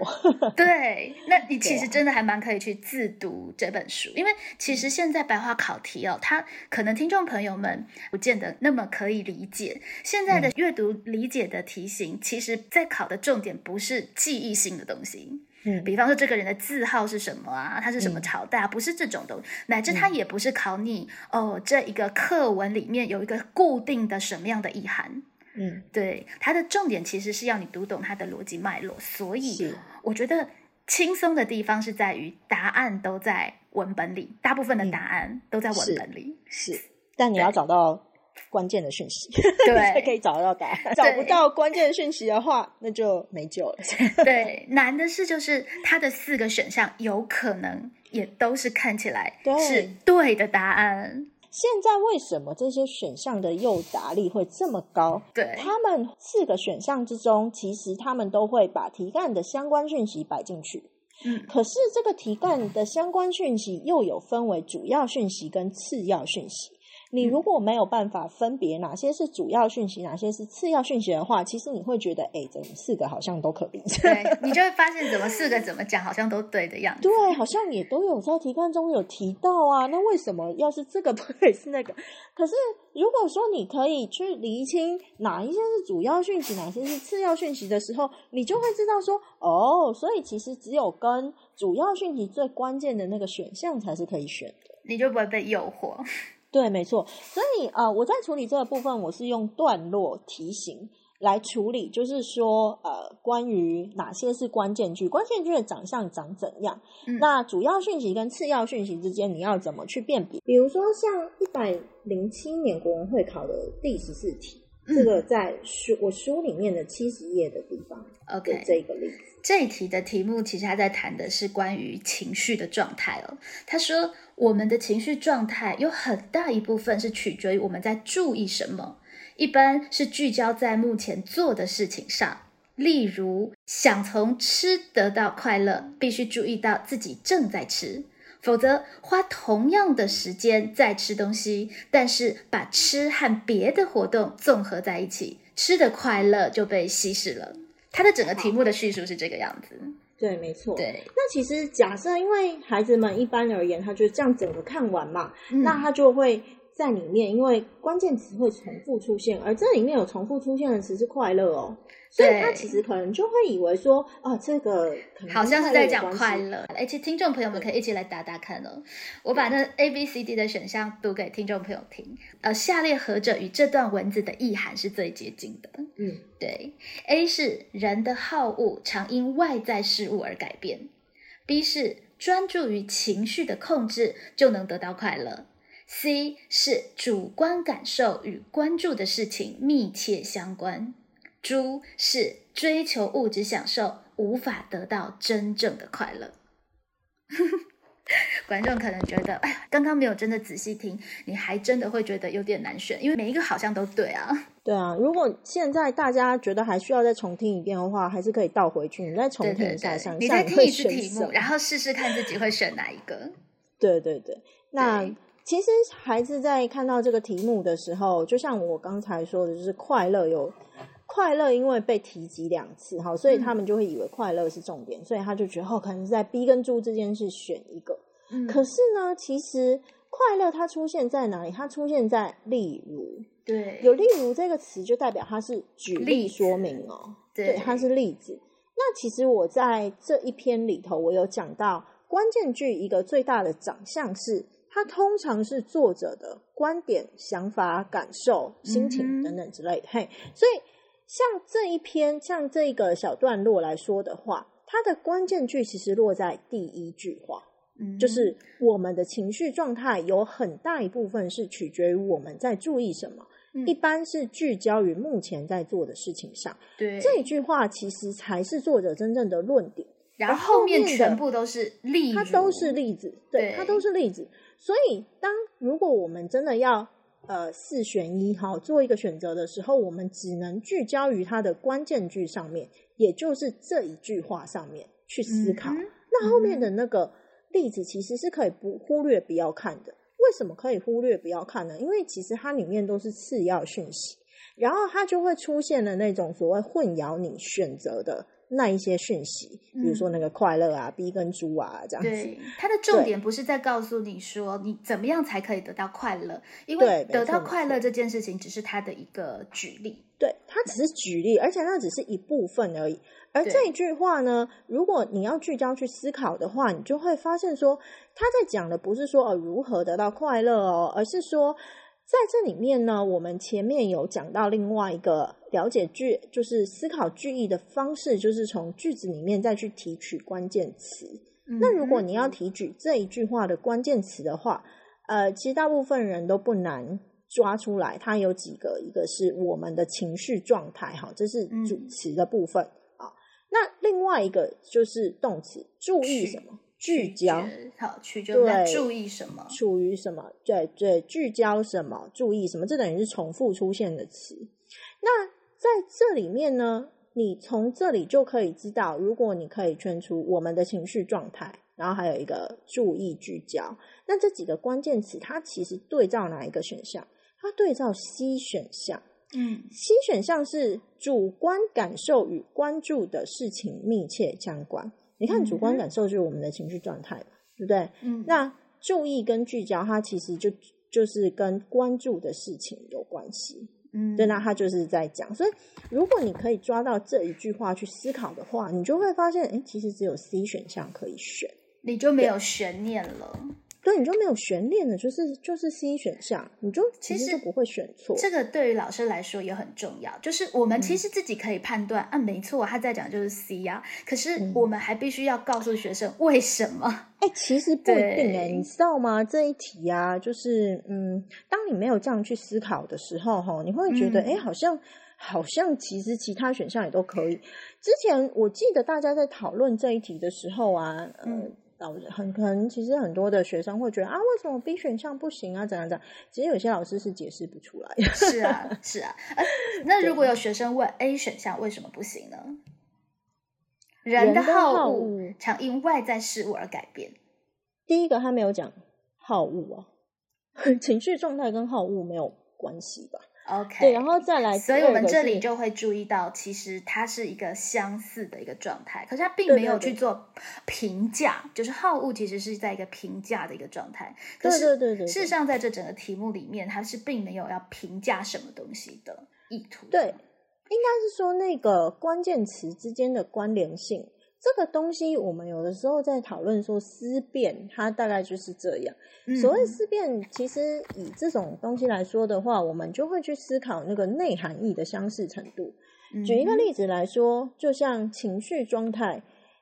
[0.55, 9.81] 对，那你其实真的还蛮可以去自读这本书，因为其实现在白话考题哦，它可能听众朋友们不见得那么可以理解。
[10.05, 15.83] 现在嗯的阅读理解的题型，其实在考的重点不是记忆性的东西，嗯。
[15.85, 18.23] 比方说这个人的字号是什么啊，他是什么嗯。
[18.23, 25.23] 朝代啊，不是这种东西，乃至他也不是考你哦，这一个课文里面有一个固定的什么样的意涵。
[25.61, 30.49] 嗯，对，它的重点其实是要你读懂它的逻辑脉络，所以我觉得
[30.87, 36.39] 轻松的地方是在于答案都在文本里，大部分的答案都在文本里。
[36.47, 36.81] 是，
[37.17, 38.08] 但你要找到
[38.51, 39.31] 关键的讯息，
[39.67, 40.95] 对 才可以找得到答案。
[40.95, 43.77] 找不到关键讯息的话，那就没救了。
[44.25, 51.27] 对，难的是就是它的四个选项有可能也都是看起来对是对的答案。
[51.51, 55.21] 现在为什么这些选项的诱答力会这么高？
[55.33, 60.85] 对，他们四个选项之中，其实他们都会把题干的相关讯息摆进去。
[61.25, 66.71] 嗯，可是这个题干的相关讯息又有分为主要讯息跟次要讯息。
[67.11, 73.69] 你如果没有办法分别哪些是主要讯息，哪些是次要讯息的话，其实你会觉得，哎，这四个好像都可
[74.43, 77.03] 你就会发现怎么四个怎么讲好像都对的样子。
[77.03, 79.87] 对，好像也都有在题干中有提到啊。
[79.87, 81.95] 那为什么要是这个不可以是那个？
[82.35, 82.55] 可是
[82.93, 94.75] 如果说你可以去厘清哪一些是主要讯息，哪些是次要讯息的时候，你就会知道说，哦，所以其实只有跟主要讯息最关键的那个选项才是可以选的。
[94.85, 95.97] 你就不会被诱惑。
[96.51, 97.07] 对，没错。
[97.07, 100.89] 所以呃，我在处理这个部分，我是用段落题型
[101.21, 110.41] 来处理，就是说呃，关于哪些是关键句，关键句的长相长怎样，嗯那主要讯息跟次要讯息之间你要怎么去辨别？
[110.45, 119.19] 比如说像一百零七年国文会考的第十四题，嗯这个在书我书里面的七十页的地方 OK，这个例子。
[119.43, 123.37] 这一题的题目其实他在谈的是关于情绪的状态哦。
[123.67, 128.99] 他说，我们的情绪状态有很大一部分是取决于我们在注意什么，
[129.37, 132.39] 一般是聚焦在目前做的事情上。
[132.75, 138.05] 例如，想从吃得到快乐，必须注意到自己正在吃，
[138.49, 147.53] 否则花同样的时间在吃东西，但是把吃和别的活动综合在一起，吃的快乐就被稀释了。
[147.93, 149.79] 它的整个题目的叙述是这个样子。
[150.17, 150.75] 对，没错。
[150.75, 156.43] 对，那其实假设，因为孩子们一般而言，他就这样整个看完嘛，嗯那他就会
[156.75, 161.77] 在里面，因为关键词会重复出现，而这里面有重复出现的词是快乐哦，
[162.11, 166.09] 所以他其实可能就会以为说，哦，这个可能好像是在讲。
[166.17, 166.65] 快乐。
[166.77, 168.83] 而且听众朋友们可以一起来打打看哦。
[169.23, 172.17] 我把那 A、B、C、D 的选项读给听众朋友听。
[172.41, 175.71] 呃，下列何者与这段文字的意涵是最接近的？
[175.97, 176.73] 嗯，对
[177.07, 180.89] ，A 是人的好恶常因外在事物而改变
[181.47, 185.47] ；B 是专注于情绪的控制就能得到快乐
[185.89, 190.95] ；C 是主观感受与关注的事情密切相关
[191.43, 196.33] ；D 是追求物质享受无法得到真正的快乐。
[198.49, 204.31] 观众可能觉得，哎呀，刚刚没有真的仔细听，你还真的会觉得有点难选，因为每一个好像都对啊。
[204.65, 213.31] 对啊，如果现在大家觉得还需要再重听一遍的话，还是可以倒回去，你再重听一下，对想，再听一次题目，然后试试看自己会选哪一个。
[213.79, 215.67] 对对对，那对其实
[216.03, 220.51] 孩子在看到这个题目的时候，就像我刚才说的，就是快乐有
[221.11, 227.99] 快乐，因为被提及两次，哈，所以他们就会以为快乐是重点，所以他就觉得哦，可能是在 B 跟猪之间是选一个。
[228.31, 231.51] 嗯可是呢，其实快乐它出现在哪里？
[231.51, 237.17] 它出现在例如，对，有例如这个词，就代表它是举例说明哦。
[237.35, 238.39] 对它是例子。
[238.77, 249.89] 那其实我在这一篇里头，我有讲到关键句一个最大的长相是，它通常是作者的观点、想法、感受、心情等等之类的。
[249.89, 250.61] 嘿，所以
[251.09, 257.43] 像这一篇，像这个小段落来说的话，它的关键句其实落在第一句话。
[257.81, 266.55] 嗯就是我们的情绪状态有很大一部分是取决于我们在注意什么，嗯一般是聚焦于目前在做的事情上。
[266.77, 274.29] 对这一句话其实才是作者真正的论点，然后后面全部都是例子，它都是例子，对，对它都是例子。
[274.59, 276.85] 所以，当如果我们真的要
[277.27, 285.71] 呃四选一哈做一个选择的时候，我们只能聚焦于它的关键句上面，也就是这一句话上面去思考。
[285.73, 287.13] 嗯那后面的那个
[287.53, 289.93] 例子其实是可以不忽略不要看的。
[289.93, 291.79] 为什么可以忽略不要看呢？
[291.79, 294.17] 因为其实它里面都是次要讯息。
[294.57, 302.11] 然后它就会出现了那种所谓混淆你选择的那一些讯息，比如说那个快乐啊、B 跟猪啊这样子。
[302.11, 310.05] 对，它的重点不是在告诉你说你怎么样才可以得到快乐，因为得到快乐这件事情只是它的一个举例。
[310.19, 312.99] 对，它只是举例，而且那只是一部分而已。
[313.31, 317.79] 而这一句话呢，如果你要聚焦去思考的话，你就会发现说，
[318.17, 321.55] 他在讲的不是说呃如何得到快乐哦，而是说
[322.09, 331.07] 在这里面呢，我们前面有讲到另外一个了解句，就是思考句意的方式，就是从句子里面再去提取关键词。
[331.61, 334.65] 那如果你要提取这一句话的关键词的话，
[335.07, 336.99] 呃，其实大部分人都不难
[337.29, 337.99] 抓出来。
[337.99, 342.65] 它有几个，一个是我们的情绪状态，哈，这是主词的部分
[342.97, 343.13] 啊。
[343.51, 346.59] 那另外一个就是动词，注意什么？
[346.79, 347.45] 聚焦，
[347.77, 349.47] 好，聚焦在注意什么？
[349.51, 350.33] 处于什么？
[350.45, 352.09] 对对，聚焦什么？
[352.15, 352.65] 注意什么？
[352.67, 354.37] 这等于是重复出现的词。
[355.03, 363.77] 那在这里面呢，你从这里就可以知道，如果你可以圈出我们的情绪状态，然后还有一个注意聚焦，
[364.07, 367.07] 那这几个关键词，它其实对照哪一个选项？
[367.41, 369.03] 它对照 C 选项。
[369.35, 374.91] 嗯，C 选项是主观感受与关注的事情密切相关。
[375.19, 377.17] 你看，主观感受就是我们的情绪状态，
[377.57, 377.89] 对不对？
[378.03, 380.51] 嗯，那注意跟聚焦，它其实就
[380.91, 383.69] 就是跟关注的事情有关系。
[383.93, 385.35] 嗯，对，那他就是在讲。
[385.35, 385.51] 所以，
[385.91, 391.51] 如果你可以抓到这一句话去思考的话，你就会发现，哎，其实只有 C 选项可以选，
[391.81, 393.49] 你就没有悬念了。
[393.81, 398.15] 对，你就没有悬念的，就是就是 C 选项，你就其实就不会选错。
[398.19, 407.07] 这个对于老师来说也很重要，就是我们其实自己可以判断，啊，没错，他在讲就是 C 呀，可是我们还必须要告诉学生为什么。
[407.21, 409.23] 哎，其实不一定哎，你知道吗？
[409.25, 414.79] 这一题啊，就是嗯，当你没有这样去思考的时候，哈，你会觉得，哎，好像
[415.17, 417.37] 好像其实其他选项也都可以。
[417.81, 421.53] 之前我记得大家在讨论这一题的时候啊，嗯。
[421.79, 425.65] 老师很可能，其实很多的学生会觉得啊，为什么 B 选项不行啊？
[425.65, 426.07] 怎样怎样？
[426.31, 427.95] 其实有些老师是解释不出来。
[428.15, 429.15] 是啊，是啊。
[429.85, 432.37] 那如果有学生问 A 选项为什么不行呢？
[434.03, 437.13] 人的好恶常因外在事物而改变。
[437.87, 438.73] 第一个他没有讲
[439.17, 439.85] 好恶啊，
[440.81, 450.29] 情绪状态跟好恶没有关系吧？OK，对，然后再来，所以我们这里就会注意到，其实它是一个相似的一个状态，可是它并没有去做
[450.67, 454.15] 评价，就是好恶其实是在一个评价的一个状态。
[454.39, 459.87] 可是，对对对，事实上在这整个题目里面，它是并没有要评价什么东西的意图。
[459.91, 464.07] 对，应该是说那个关键词之间的关联性。
[464.41, 468.95] 这个东西，我们有的时候在讨论说思辨，它大概就是这样。
[469.41, 475.75] 所谓思辨，其实以这种东西来说的话，我们就会去思考那个内涵义的相似程度。
[476.25, 479.21] 举一个例子来说，就像情绪状态，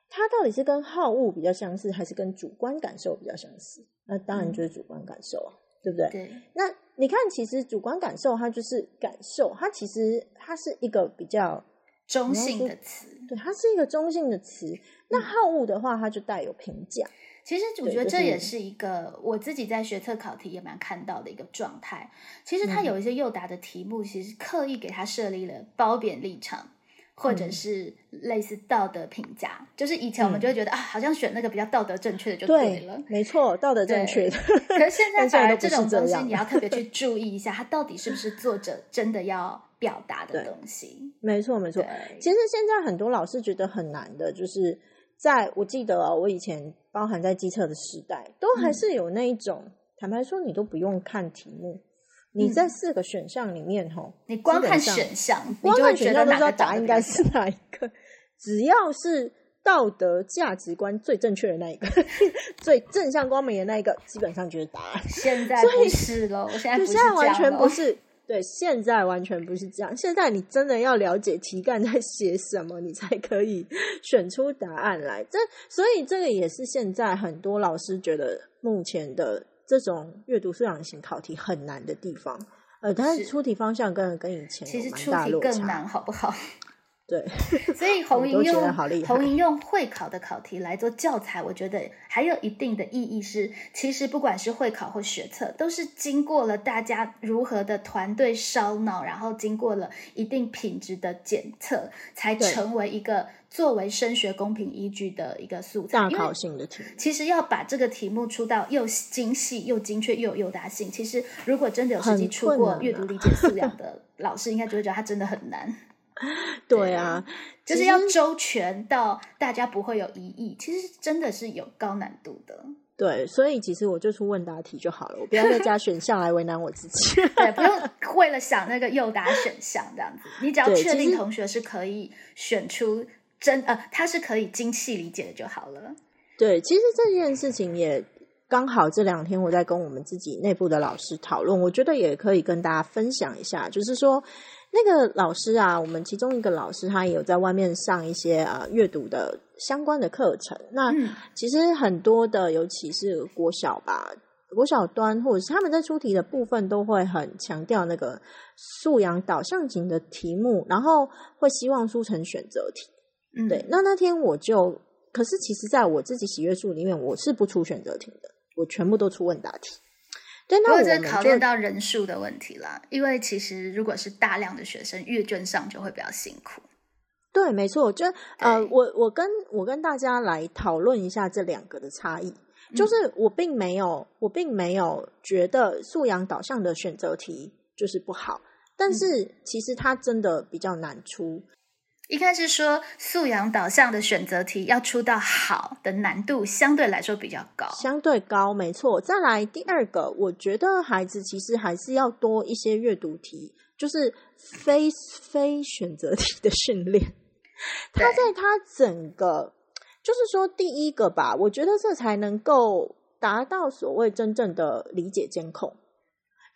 [0.09, 3.83] 它到底是跟好恶比较相似，还是跟主观感受比较相似？
[4.05, 6.07] 那当然就是主观感受啊，对不对？
[6.11, 6.31] 对。
[6.53, 11.65] 那你看，其实主观感受它就是感受，它其实它是一个比较。
[12.07, 14.79] 中性的词，对，它是一个中性的词。
[15.09, 17.05] 那好恶的话，它就带有评价。
[17.43, 22.11] 其实我觉得这也是一个我自己在学测考题也蛮看到的一个状态。
[22.43, 26.71] 其实它有一些诱答的题目，其实刻意给它设立了褒贬立场，
[27.17, 29.67] 或者是类似道德评价。
[29.75, 34.37] 就是以前我们就会觉得啊，好像选那个比较道德正确的就对了，没错，道德正确的。
[34.69, 39.61] 可是现 在反而这种东西，你要特别去 注意一下，它到底是不是作者真的要。
[39.79, 41.83] 表达的东西，没错没错。
[42.19, 44.75] 其实现在很多老师觉得很难的，就是
[45.15, 49.63] 在我记得我以前包含在机测的时代，都还是有那一种。
[49.95, 51.79] 坦白说，你都不用看题目，
[52.37, 57.89] 你在四个选项里面吼，你光看选项，光看选项都知道答案应该是哪一个。
[58.39, 59.31] 只要是
[59.63, 61.87] 道德价值观最正确的那一个，
[62.61, 65.01] 最正向光明的那一个，基本上就是答案。
[65.09, 67.97] 现在不是了，我现在现在完全不是。
[68.27, 69.95] 对，现在完全不是这样。
[69.95, 73.65] 现在你真的要了解题干在写什么，你才可以
[74.03, 75.23] 选出答案来。
[75.31, 82.39] 这所以这个也是现在很多老师觉得目前的这种阅读素养型考题很难的地方。
[82.79, 86.33] 呃，但是出题方向跟跟以前其实出题更难，好不好？
[87.07, 87.25] 对，
[87.73, 88.73] 所以红莹用
[89.05, 105.97] 红莹用会考的考题来做教材，我觉得还有一定的意义是，其实不管是会考或学测，都是经过了大家如何的团队烧脑，然后经过了一定品质的检测，才成为一个作为升学公平依据的一个素材。
[105.97, 106.83] 大考性的题。
[106.97, 115.73] 其实要把这个题目出到又精细又精确又有诱答性，其实如果真的有实际出过阅读理解素养的老师，应该就会觉得它真的很难。
[116.67, 117.23] 对啊，
[117.65, 122.65] 就是要周全到大家不会有疑义，其实真的是有高难度的。
[122.95, 127.15] 对，所以其实我就出问答题就好了，我不要再加 选项来为难我自己。
[127.35, 127.71] 对，不用
[128.17, 133.05] 为了想那个诱答选项这样子，你只要对确定同学是可以选出
[133.39, 135.95] 真呃，他是可以精细理解的就好了。
[136.39, 138.03] 对，其实这件事情也
[138.49, 144.23] 刚好这两天我在跟我们自己内部的老师讨论，我觉得也可以跟大家分享一下，就是说
[144.71, 154.11] 那个老师啊，我们其中一个老师他也有在外面上一些呃阅读的相关的课程，那嗯其实很多的，尤其是国小吧。
[154.55, 158.19] 国小端或者是他们在出题的部分都会很强调那个
[158.55, 161.05] 素养导向型的题目，然后
[161.37, 162.89] 会希望出成选择题。
[163.37, 164.79] 嗯，对，那那天我就，
[165.11, 169.75] 可是其实在我自己喜悦数里面，我是不出选择题的，我全部都出问答题。
[170.47, 176.61] 对，那我们就考验到人数的问题啦，因为其实如果是大量的学生，阅卷上就会比较辛苦。
[177.33, 178.05] 对，没错，就
[178.39, 182.33] 呃，我我跟我跟大家来讨论一下这两个的差异。
[182.75, 188.41] 就是我并没有，我并没有觉得素养导向的选择题就是不好，
[188.75, 191.43] 但是其实它真的比较难出。
[192.07, 197.67] 应该是说素养导向的选择题要出到好的难度相对来说比较高。
[197.71, 199.01] 相对高，没错。
[199.01, 204.13] 再来第二个，我觉得孩子其实还是要多一些阅读题，就是
[204.61, 204.89] 非
[205.21, 207.13] 非选择题的训练。
[207.91, 209.53] 他在他整个，
[210.01, 215.75] 就是说第一个吧，我觉得这才能够达到所谓真正的理解监控。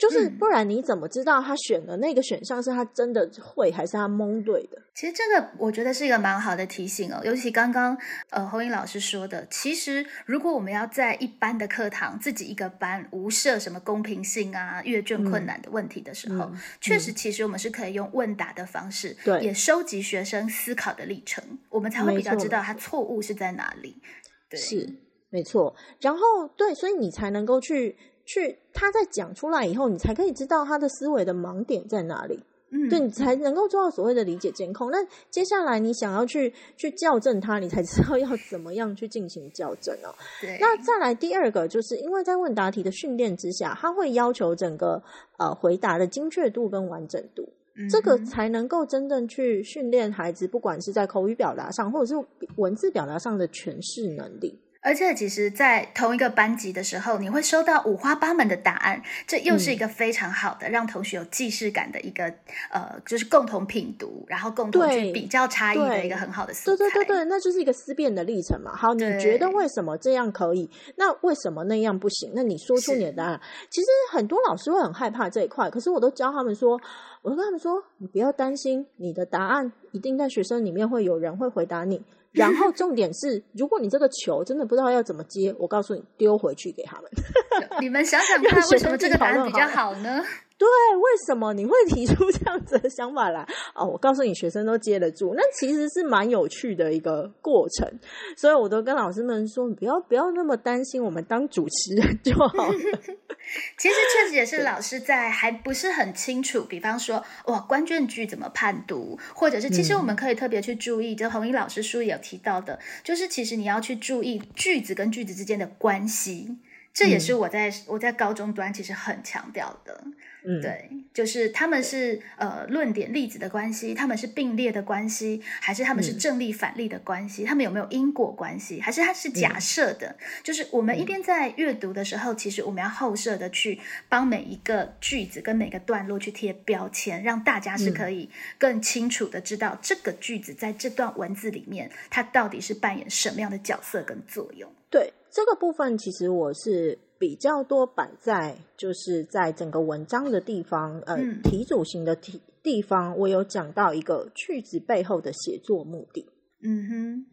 [0.02, 4.82] 就是嗯不然你怎么知道他选的那个选项是他真的会还是他蒙对的？
[4.96, 7.96] 其实这个我觉得是一个蛮好的提醒哦，尤其刚刚
[8.32, 24.02] 呃侯英老师说的，其实如果我们要在一般的课堂自己一个班无设什么公平性啊、阅卷困难的问题的时候，嗯确实其实我们是可以用问答的方式，对也收集学生思考的历程，我们才会比较知道他错误是在哪里。
[24.50, 24.90] 对，是
[25.30, 25.76] 没错。
[26.00, 27.96] 然后对，所以你才能够去
[28.26, 32.40] 去他在讲出来以后，你才可以知道他的思维的盲点在哪里。
[32.74, 34.90] 嗯，对你才能够做到所谓的理解监控。
[34.92, 34.98] 那
[35.30, 40.16] 接下来你想要去去校正它，你才知道要怎么样去进行校正哦。
[40.40, 45.04] 对，那再来第二个，就是因为在问答题的训练之下，它会要求整个
[45.38, 47.44] 呃回答的精确度跟完整度，
[47.76, 54.58] 嗯这个才能够真正去训练孩子，不管是在口语表达上，或者是文字表达上的诠释能力。
[54.84, 62.24] 而且，其实，在同一个班级的时候，你会收到五花八门的答案，这又是一个非常好的、让同学有既视感的一个
[62.72, 66.78] 呃，就是共同品读，然后共同去比较差异的一个很好的素材。
[66.78, 68.76] 对对对对，那就是一个思辨的历程嘛。
[68.76, 70.68] 好，你觉得为什么这样可以？
[70.96, 72.32] 那为什么那样不行？
[72.34, 73.40] 那你说出你的答案。
[73.70, 76.82] 其实很多老师会很害怕这一块，可是我都教他们说，
[77.22, 82.04] 我都跟他们说，你不要担心，你的答案一定在学生里面会有人会回答你。
[82.40, 87.12] 然后重点是，如果你这个球真的不知道要怎么接，我告诉你，丢回去给他们。
[87.82, 90.24] 你们想想看，为什么这个答案比较好好呢？
[90.62, 93.44] 对，为什么你会提出这样子的想法来？
[93.74, 97.92] 哦，我告诉你，学生都接得住，那其实是蛮有趣的一个过程。
[98.38, 102.74] 所以我都跟老师们说，你不要不要那么担心，我们当主持人就好了。
[103.76, 116.56] 其实确实也是老师在还不是很清楚，比方说哇关键句怎么判读，或者是其实我们可以特别去注意，就红衣老师书也有提到的，就是其实你要去注意句子跟句子之间的关系。
[116.94, 120.04] 这也是我在、我在高中端其实很强调的，
[120.44, 127.46] 嗯，对，就是他们是呃论点例子的关系，他们是并列的关系，还是他们是嗯正例反例的关系？
[127.46, 128.82] 他们有没有因果关系？
[128.82, 130.18] 还是它是假设的？
[130.44, 133.80] 就是我们一边在阅读的时候，其实我们要后设的去
[134.10, 144.70] 帮每一个句子跟每个段落去贴标签，让大家是可以更清楚的知道这个句子在这段文字里面，它到底是扮演什么样的角色跟作用。
[144.92, 156.28] 对这个部分，其实我是比较多摆在就是在整个文章的地方，呃，嗯题主型的题地方，我有讲到一个句子背后的写作目的。
[156.62, 157.26] 嗯哼，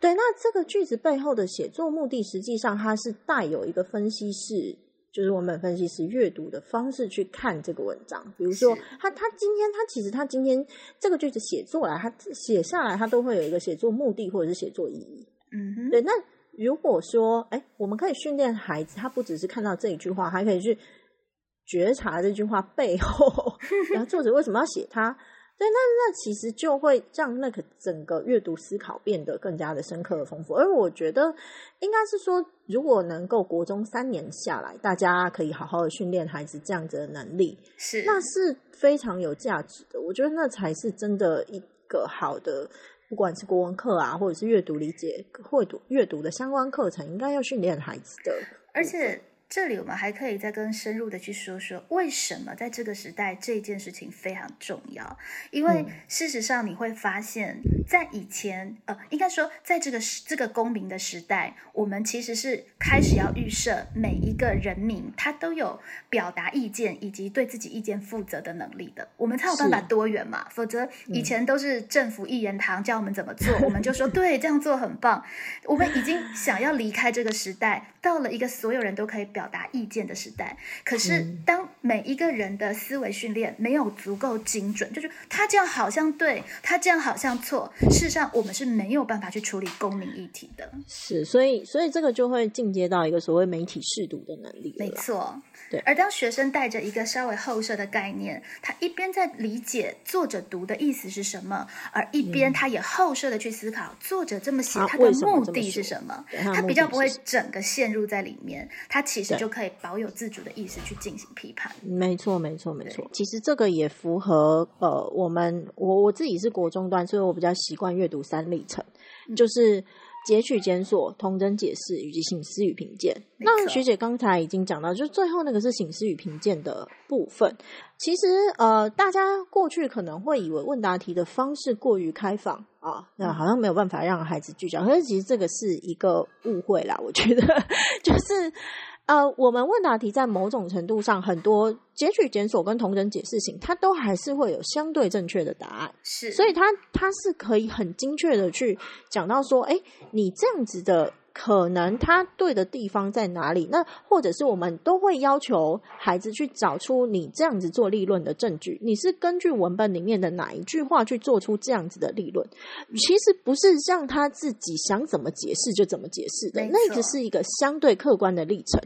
[0.00, 4.74] 对，那这个句子背后的写作目的，实际上它是带有一个分析式，
[5.12, 8.24] 就是文本分析师阅读的方式去看这个文章。
[8.36, 10.66] 比如说，他他今天他其实他今天
[10.98, 15.28] 这个句子写作来，他写下来，他都会有一个写作目的或者是写作意义。
[15.52, 16.00] 嗯哼，对。
[16.00, 16.10] 那
[16.58, 20.78] 如果说，哎，我们可以训练孩子，他不只是看到这一句话，还可以去
[21.66, 23.56] 觉察这句话背后，
[23.92, 25.16] 然后作者为什么要写它。
[25.58, 30.52] 对，那那其实就会让那个整个阅读思考变得更加的深刻、丰富。
[30.52, 31.34] 而我觉得，
[31.80, 39.98] 应该是说，如果能够国中三年下来，大家可以好好的训练孩子这样子的能力，是那是非常有价值的。
[39.98, 42.68] 我觉得那才是真的一个好的，
[43.08, 48.32] 不管是国文课啊，或者是阅读理解、会读阅读的相关课程，应该要训练孩子的，
[48.72, 49.20] 而且。
[49.48, 55.16] 这里我们还可以再更深入的去说说，为什么在这个时代这件事情非常重要？
[55.52, 65.78] 因为事实上你会发现，在以前，呃，应该说在这个这个公民的时代，我们其实是开始要预设每一个人民他都有
[66.10, 70.48] 表达意见以及对自己意见负责的能力的，我们才有办法多元嘛。
[70.50, 75.24] 否则以前都是政府一言堂教我们怎么做，我们就说对这样做很棒。
[75.66, 79.28] 我们已经想要离开这个时代，到了一个所有人都可以。
[79.36, 90.72] 表达意见的时代，可是当每一个人的思维训练没有足够精准，就是他这样好像对，他这样好像错，事实上我们是没有办法去处理公民议题的。
[90.88, 94.74] 是，所以，所以这个就会进阶到一个所谓媒体试读的能力。
[94.78, 95.38] 没错。
[95.70, 111.72] 对，而当学生带着一个稍微后设的概念，他一边在理解作者读的意思是什么，而一边他也后设的去思考作者这么写他的目的是什么，他比较不会整个陷入在里面，他其实就可以保有自主的意识去进行批判。
[111.82, 113.08] 没错，没错，没错。
[113.12, 118.84] 其实这个也符合呃，我们我我自己是国中端，所以我比较习惯阅读三历程，
[119.34, 119.84] 就是。
[120.26, 123.16] 截取、检索、同真解释以及醒思与评鉴。
[123.38, 127.56] 那学姐刚才已经讲到，就最后那个是醒思与评鉴的部分。
[127.96, 128.26] 其实，
[128.58, 134.84] 呃，大家过去可能会以为问答题的方式过于开放啊，那好像没有办法让孩子聚焦。
[134.84, 137.00] 可是，其实这个是一个误会啦。
[137.04, 137.42] 我觉得，
[138.02, 138.52] 就是。
[139.06, 145.94] 呃，我们问答题在某种程度上，很多截取、检索跟同人解释型，它都还是会有相对正确的答案。
[146.02, 148.78] 是，所以它它是可以很精确的去
[149.08, 149.80] 讲到说，哎，
[150.10, 151.12] 你这样子的。
[151.38, 153.68] 可能他对的地方在哪里？
[153.70, 158.80] 那或者是我们都会要求孩子去找出你这样子做立论的证据。
[158.82, 162.48] 你是根据文本里面的哪一句话去做出这样子的立论？
[162.96, 168.80] 其实不是让他自己想怎么解释就怎么解释的，那只是一个相对客观的历程。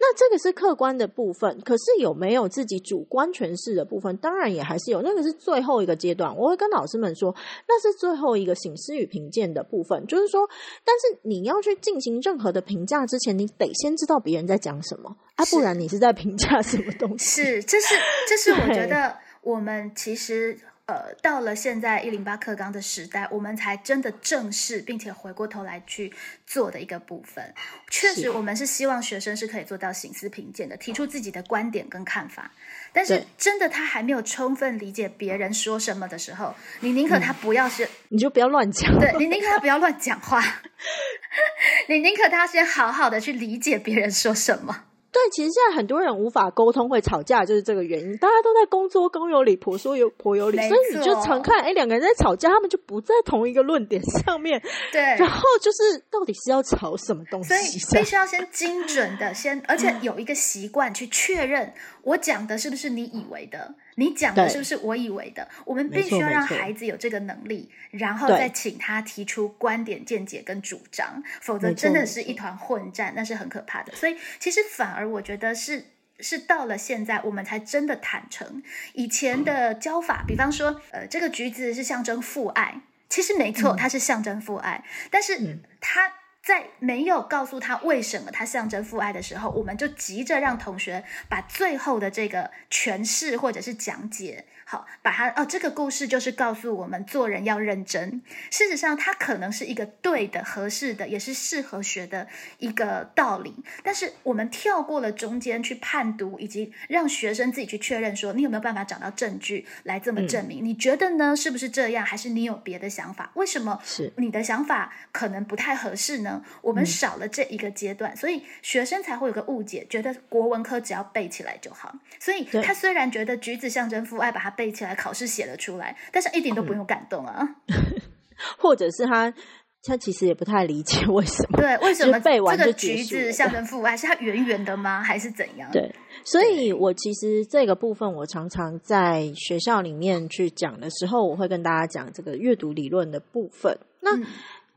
[0.00, 4.16] 那这个是客观的部分，可是有没有自己主观诠释的部分？
[4.16, 5.00] 当然也还是有。
[5.02, 7.32] 那个是最后一个阶段，我会跟老师们说，
[7.68, 10.04] 那是最后一个醒思与评鉴的部分。
[10.08, 10.48] 就是说，
[10.84, 11.91] 但是你要去进。
[11.92, 17.42] 进行任何的评价之前，你得先知道别人在讲什么啊，不然你是在评价什么东西？
[17.42, 17.94] 是，这是，
[18.26, 26.10] 这是我觉得我们其实呃，到了现在一零八课纲的时代，我们才真的正视，并且回过头来去
[26.46, 27.52] 做的一个部分。
[27.90, 32.50] 确实，我们是希望学生是可以做到醒思评鉴的，提出自己的观点跟看法。
[32.92, 38.98] 但是，真的他还没有充分理解别人说什么的时候，你宁可他不要是，你就不要乱讲。
[38.98, 40.42] 对你宁可他不要乱讲话，
[41.88, 44.84] 你宁可他先好好的去理解别人说什么。
[45.12, 48.16] 对，其实现在很多人无法沟通，会吵架，就是这个原因。
[48.16, 54.58] 大家都在公说公有理，婆说有婆有理，所以你就常看，哎，两个人在吵架，他们就不在同一个论点上面。
[54.90, 57.78] 对，然后就是到底是要吵什么东西？
[57.78, 63.74] 所以必须要先精准的先，而且有一个习惯去确认，我讲的是不是你以为的。
[63.96, 65.46] 你讲的是不是我以为的？
[65.64, 73.92] 我们必须要让孩子有这个能力，然后再请他提出观点、见解跟主张，否则真的是一团混战，那是很可怕的。
[73.94, 75.84] 所以，其实反而我觉得是
[76.20, 78.62] 是到了现在，我们才真的坦诚
[78.94, 80.24] 以前的教法。
[80.26, 86.14] 比方说，呃，这个橘子是象征父爱，其实没错，它是象征父爱，但是它。
[86.42, 94.44] 在没有告诉他为什么他象征父爱的时候，我们就急着让同学把最后的这个诠释或者是讲解。
[94.72, 98.22] 好，把它哦，这个故事就是告诉我们做人要认真。
[98.50, 103.54] 事实上，它可能是一个对的、合适的，也是适合学的一个道理。
[103.82, 110.64] 但是我们跳过了中间去判读，以及让学生自己去确认，说你有没有办法找到证据来这么证明？
[110.64, 111.36] 你觉得呢？
[111.36, 112.02] 是不是这样？
[112.02, 113.30] 还是你有别的想法？
[113.34, 116.42] 为什么是你的想法可能不太合适呢？
[116.62, 121.94] 我们少了这一个阶段，所以学生才会有个误解，觉得国文科只要背起来就好。
[122.18, 124.61] 所以他虽然觉得橘子象征父爱，把它背。
[124.62, 127.42] 背起来，考试写了出来，但是一点都不用感动啊。
[128.58, 129.32] 或者是他
[129.82, 131.58] 他其实也不太理解为什么。
[131.58, 133.96] 对，为什么背完这个橘子象征父爱？
[133.96, 135.02] 是它圆圆的吗？
[135.02, 135.68] 还是怎样？
[135.72, 135.92] 对，
[136.24, 143.76] 所以我其实这个部分，我常常在学校里面去讲的时候，我会跟大家讲这个阅读理论的部分。
[144.00, 144.26] 那、嗯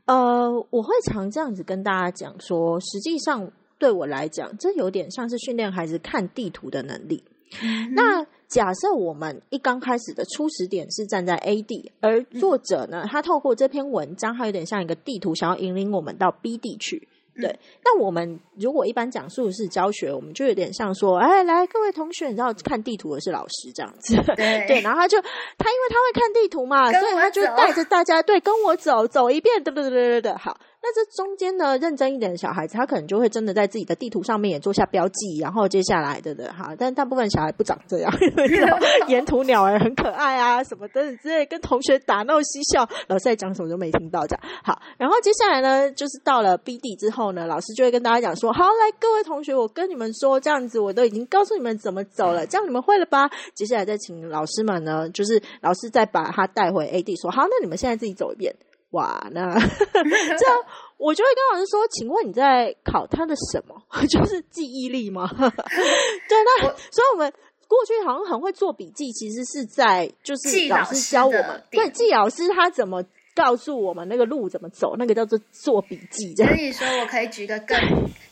[0.06, 7.22] 呃，我会常这样子跟大家讲说，实际上对我来讲，这有点像是训练孩子看地图的能力。
[7.62, 17.08] 嗯那假设我们一刚开始的初始点是站在 A 地，而作者呢，他透过这篇文章，他有点像一个地图，想要引领我们到 B 地去。
[17.38, 24.64] 对，那我们如果一般讲述是教学，我们就有点像说，哎，来各位同学，你知道看地图的是老师这样子，对。
[24.66, 27.54] 对，然后他就他因为他会看地图嘛，所以他就走。
[27.54, 30.58] 带着大家对跟我走走一遍，对对对对对，好。
[30.88, 38.12] 那这中间呢，认真一点的小孩子，他可能就会真的在自己的地图上面也做下标记，然后接下来的的哈，但大部分小孩不长这样，
[39.08, 44.60] 沿途鸟儿很可爱啊，什么等等之类，跟同学打闹嬉笑，老师在讲什么都没听到这样。
[44.62, 53.28] 好，然后接下来呢，就是到了 B 地之后呢，老师就会跟大家讲说，好，来各位同学，我跟你们说，这样子我都已经告诉你们怎么走了，这样你们会了吧？
[53.54, 58.54] 接下来再请老师们呢，就是老师再把他带回 A D，，说好，那你们现在自己走一遍。
[58.96, 60.58] 哇，那 这样
[60.96, 63.76] 我就会跟老师说，请问你在考他的什么？
[64.08, 65.28] 就是记忆力吗？
[65.36, 67.30] 对，那我所以我们
[67.68, 77.78] 过去好像很会做笔记，其实是在就是老师教我们，对，点记老师他怎么告诉我们那个路怎么走，那个叫做做笔记，所以说我可以举个更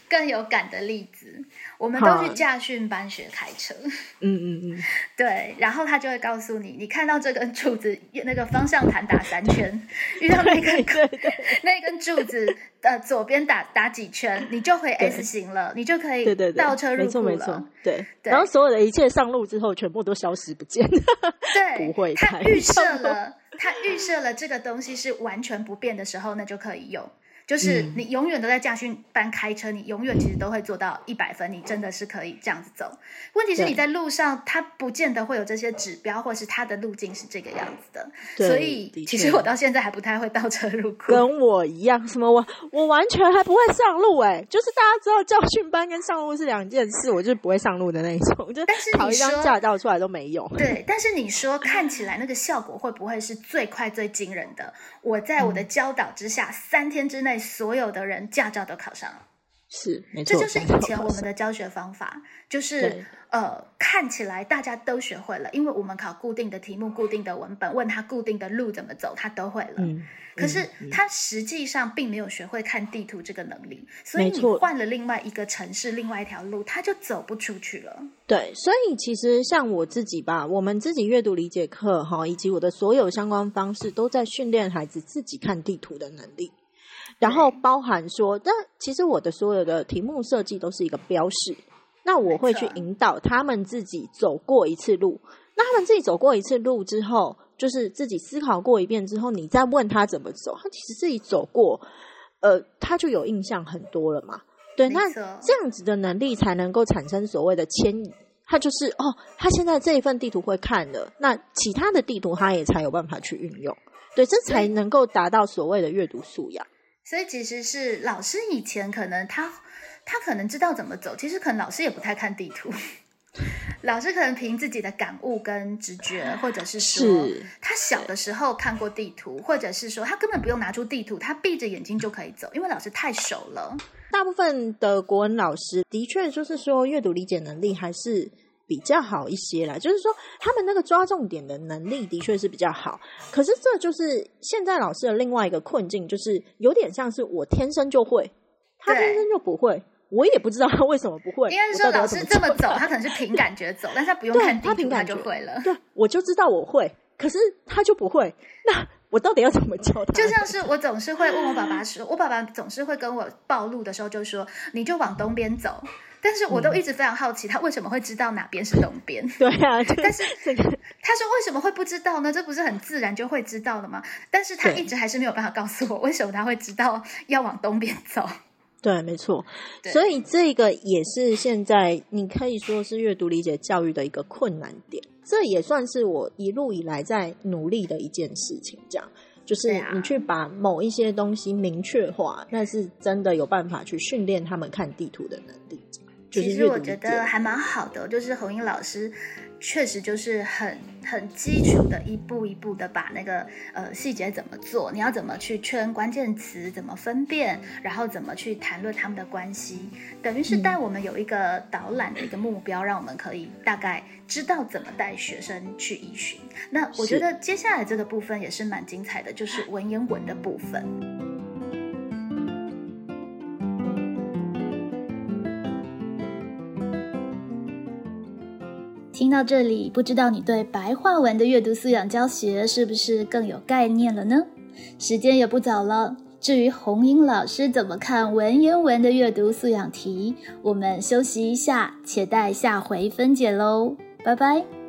[0.08, 1.26] 更有感的例子，
[1.78, 3.74] 我们都好去驾训班学开车，
[4.20, 4.82] 嗯嗯嗯，
[5.16, 9.80] 对，然后他就会告诉你，你看到这根柱子，那个方向盘打三圈，
[10.20, 17.34] 遇到那根对对那根柱子呃左边打打几圈，你就回 S 型了，你就可以对对对，倒车入没错库了。
[17.36, 18.06] 没错，对。
[18.22, 20.88] 对然后所有的一切上路之后，全部都消失不见。
[20.88, 27.06] 对， 不会他预设了，他预设了这个东西是完全不变的时候，那就可以用。
[27.46, 32.90] 就是嗯你永远都在驾训班开车，你永远其实都会做到一百分，你真的是可以这样子走。
[33.34, 38.10] 问题是你在路上，它不见得会有这些指标，或是它的路径是这个样子的。
[38.36, 41.12] 对所以其实我到现在还不太会倒车入库。
[41.12, 50.48] 跟我一样，什么我我完全还不会上路哎、就是大家知道教训班跟上路是两件事，我就是不会上路的那一种，就但是你考一张说驾照出来都没用。
[50.56, 54.72] 对，但是你说看起来那个效果会不会是最快最惊人的？
[55.04, 55.54] 我在我嗯。
[55.54, 59.28] 的教导之下，三天之内所有的人驾照都考上了。
[59.68, 63.04] 是没错，这就是以前我们的教学方法，就是对
[63.34, 69.74] 呃，看起来大家都学会了，因为我们考固定的题目、固定的文本，问他固定的路怎么走，他都会了。
[69.78, 70.06] 嗯，
[70.36, 78.06] 可是嗯他实际上并没有学会看地图这个能力，所以你换了另外一个城市、另外一条路，他就走不出去了。
[78.28, 86.52] 对，所以其实像我自己吧，我们自己阅读理解课哈，以及我的所有相关方式，都在训练孩子自己看地图的能力。
[87.18, 91.56] 然后包含说，但其实我的所有的题目设计都是一个标示，
[92.04, 95.20] 那我会去引导他们自己走过一次路。
[95.56, 101.80] 那他们自己走过一次路之后，就是自己思考过一遍之后，你再问他怎么走，他其实自己走过，
[102.40, 104.40] 呃，他就有印象很多了嘛。
[104.76, 108.12] 对，那这样子的能力才能够产生所谓的迁移。
[108.46, 113.74] 他就是哦，他现在这一份地图会看了，那其他的地图他也才有办法去运用。
[114.16, 116.66] 对，这才能够达到所谓的阅读素养。
[117.04, 119.52] 所以其实是老师以前可能他
[120.04, 122.70] 他可能知道怎么走，其实可能老师也不太看地图，
[123.82, 133.76] 老师可能凭自己的感悟跟直觉，或者是说是他小的时候看过地图，或者是说他根本不用拿出地图，他闭着眼睛就可以走，因为老师太熟了。
[134.10, 138.30] 大部分的国文老师的确就是说阅读理解能力还是
[138.66, 143.00] 比较好一些啦，就是说他们那个抓重点的能力的确是比较好。
[143.32, 148.30] 可是这就是现在老师的另外一个困境，就是有点像是我天生就会，
[148.78, 149.82] 他天生就不会，
[150.14, 151.50] 我也不知道他为什么不会。
[151.50, 155.60] 应该是说老师这么走，他可能是凭感觉走， 但是他不用看地图，他他凭感觉就会了。
[155.64, 158.34] 对，我就知道我会，可是他就不会，
[158.66, 160.12] 那我到底要怎么教 他？
[160.12, 165.82] 就像是我总是会问我爸爸说， 我爸爸总是会跟我暴露的时候就说，你就往东边走。
[166.26, 169.28] 但是我都一直非常好奇，他为什么会知道哪边是东边？
[169.38, 172.32] 对啊，但是这个他说为什么会不知道呢？
[172.32, 174.02] 这不是很自然就会知道的吗？
[174.30, 178.26] 但是他一直还是没有办法告诉我，为什么他会知道要往东边走。
[178.84, 179.42] 对，没错。
[179.90, 188.78] 所以这个也是现在你可以说是阅读理解教育的一个困难点，这也算是我一路以来在努力的一件事情。
[188.90, 189.08] 这样
[189.46, 195.80] 就是你去把某一些东西明确化，那是真的有办法去训练他们看地图的能力。
[196.30, 199.10] 就是其实我觉得还蛮好的，就是红英老师
[199.66, 209.88] 确实就是很很基础的，一步一步的把那个呃细节怎么做，你要怎么去圈关键词，怎么分辨，然后怎么去谈论他们的关系，
[210.22, 216.38] 等于是带我们有一个导览的一个目标，让我们可以大概知道怎么带学生去依循。
[216.68, 221.33] 那我觉得接下来这个部分也是蛮精彩的，就是文言文的部分。
[229.14, 234.42] 听到这里，不知道你对白话文的阅读素养教学是不是更有概念了呢？
[234.98, 243.96] 时间也不早了，至于红英老师怎么看文言文的阅读素养题，我们休息一下，且待下回分解喽。
[244.24, 244.83] 拜拜。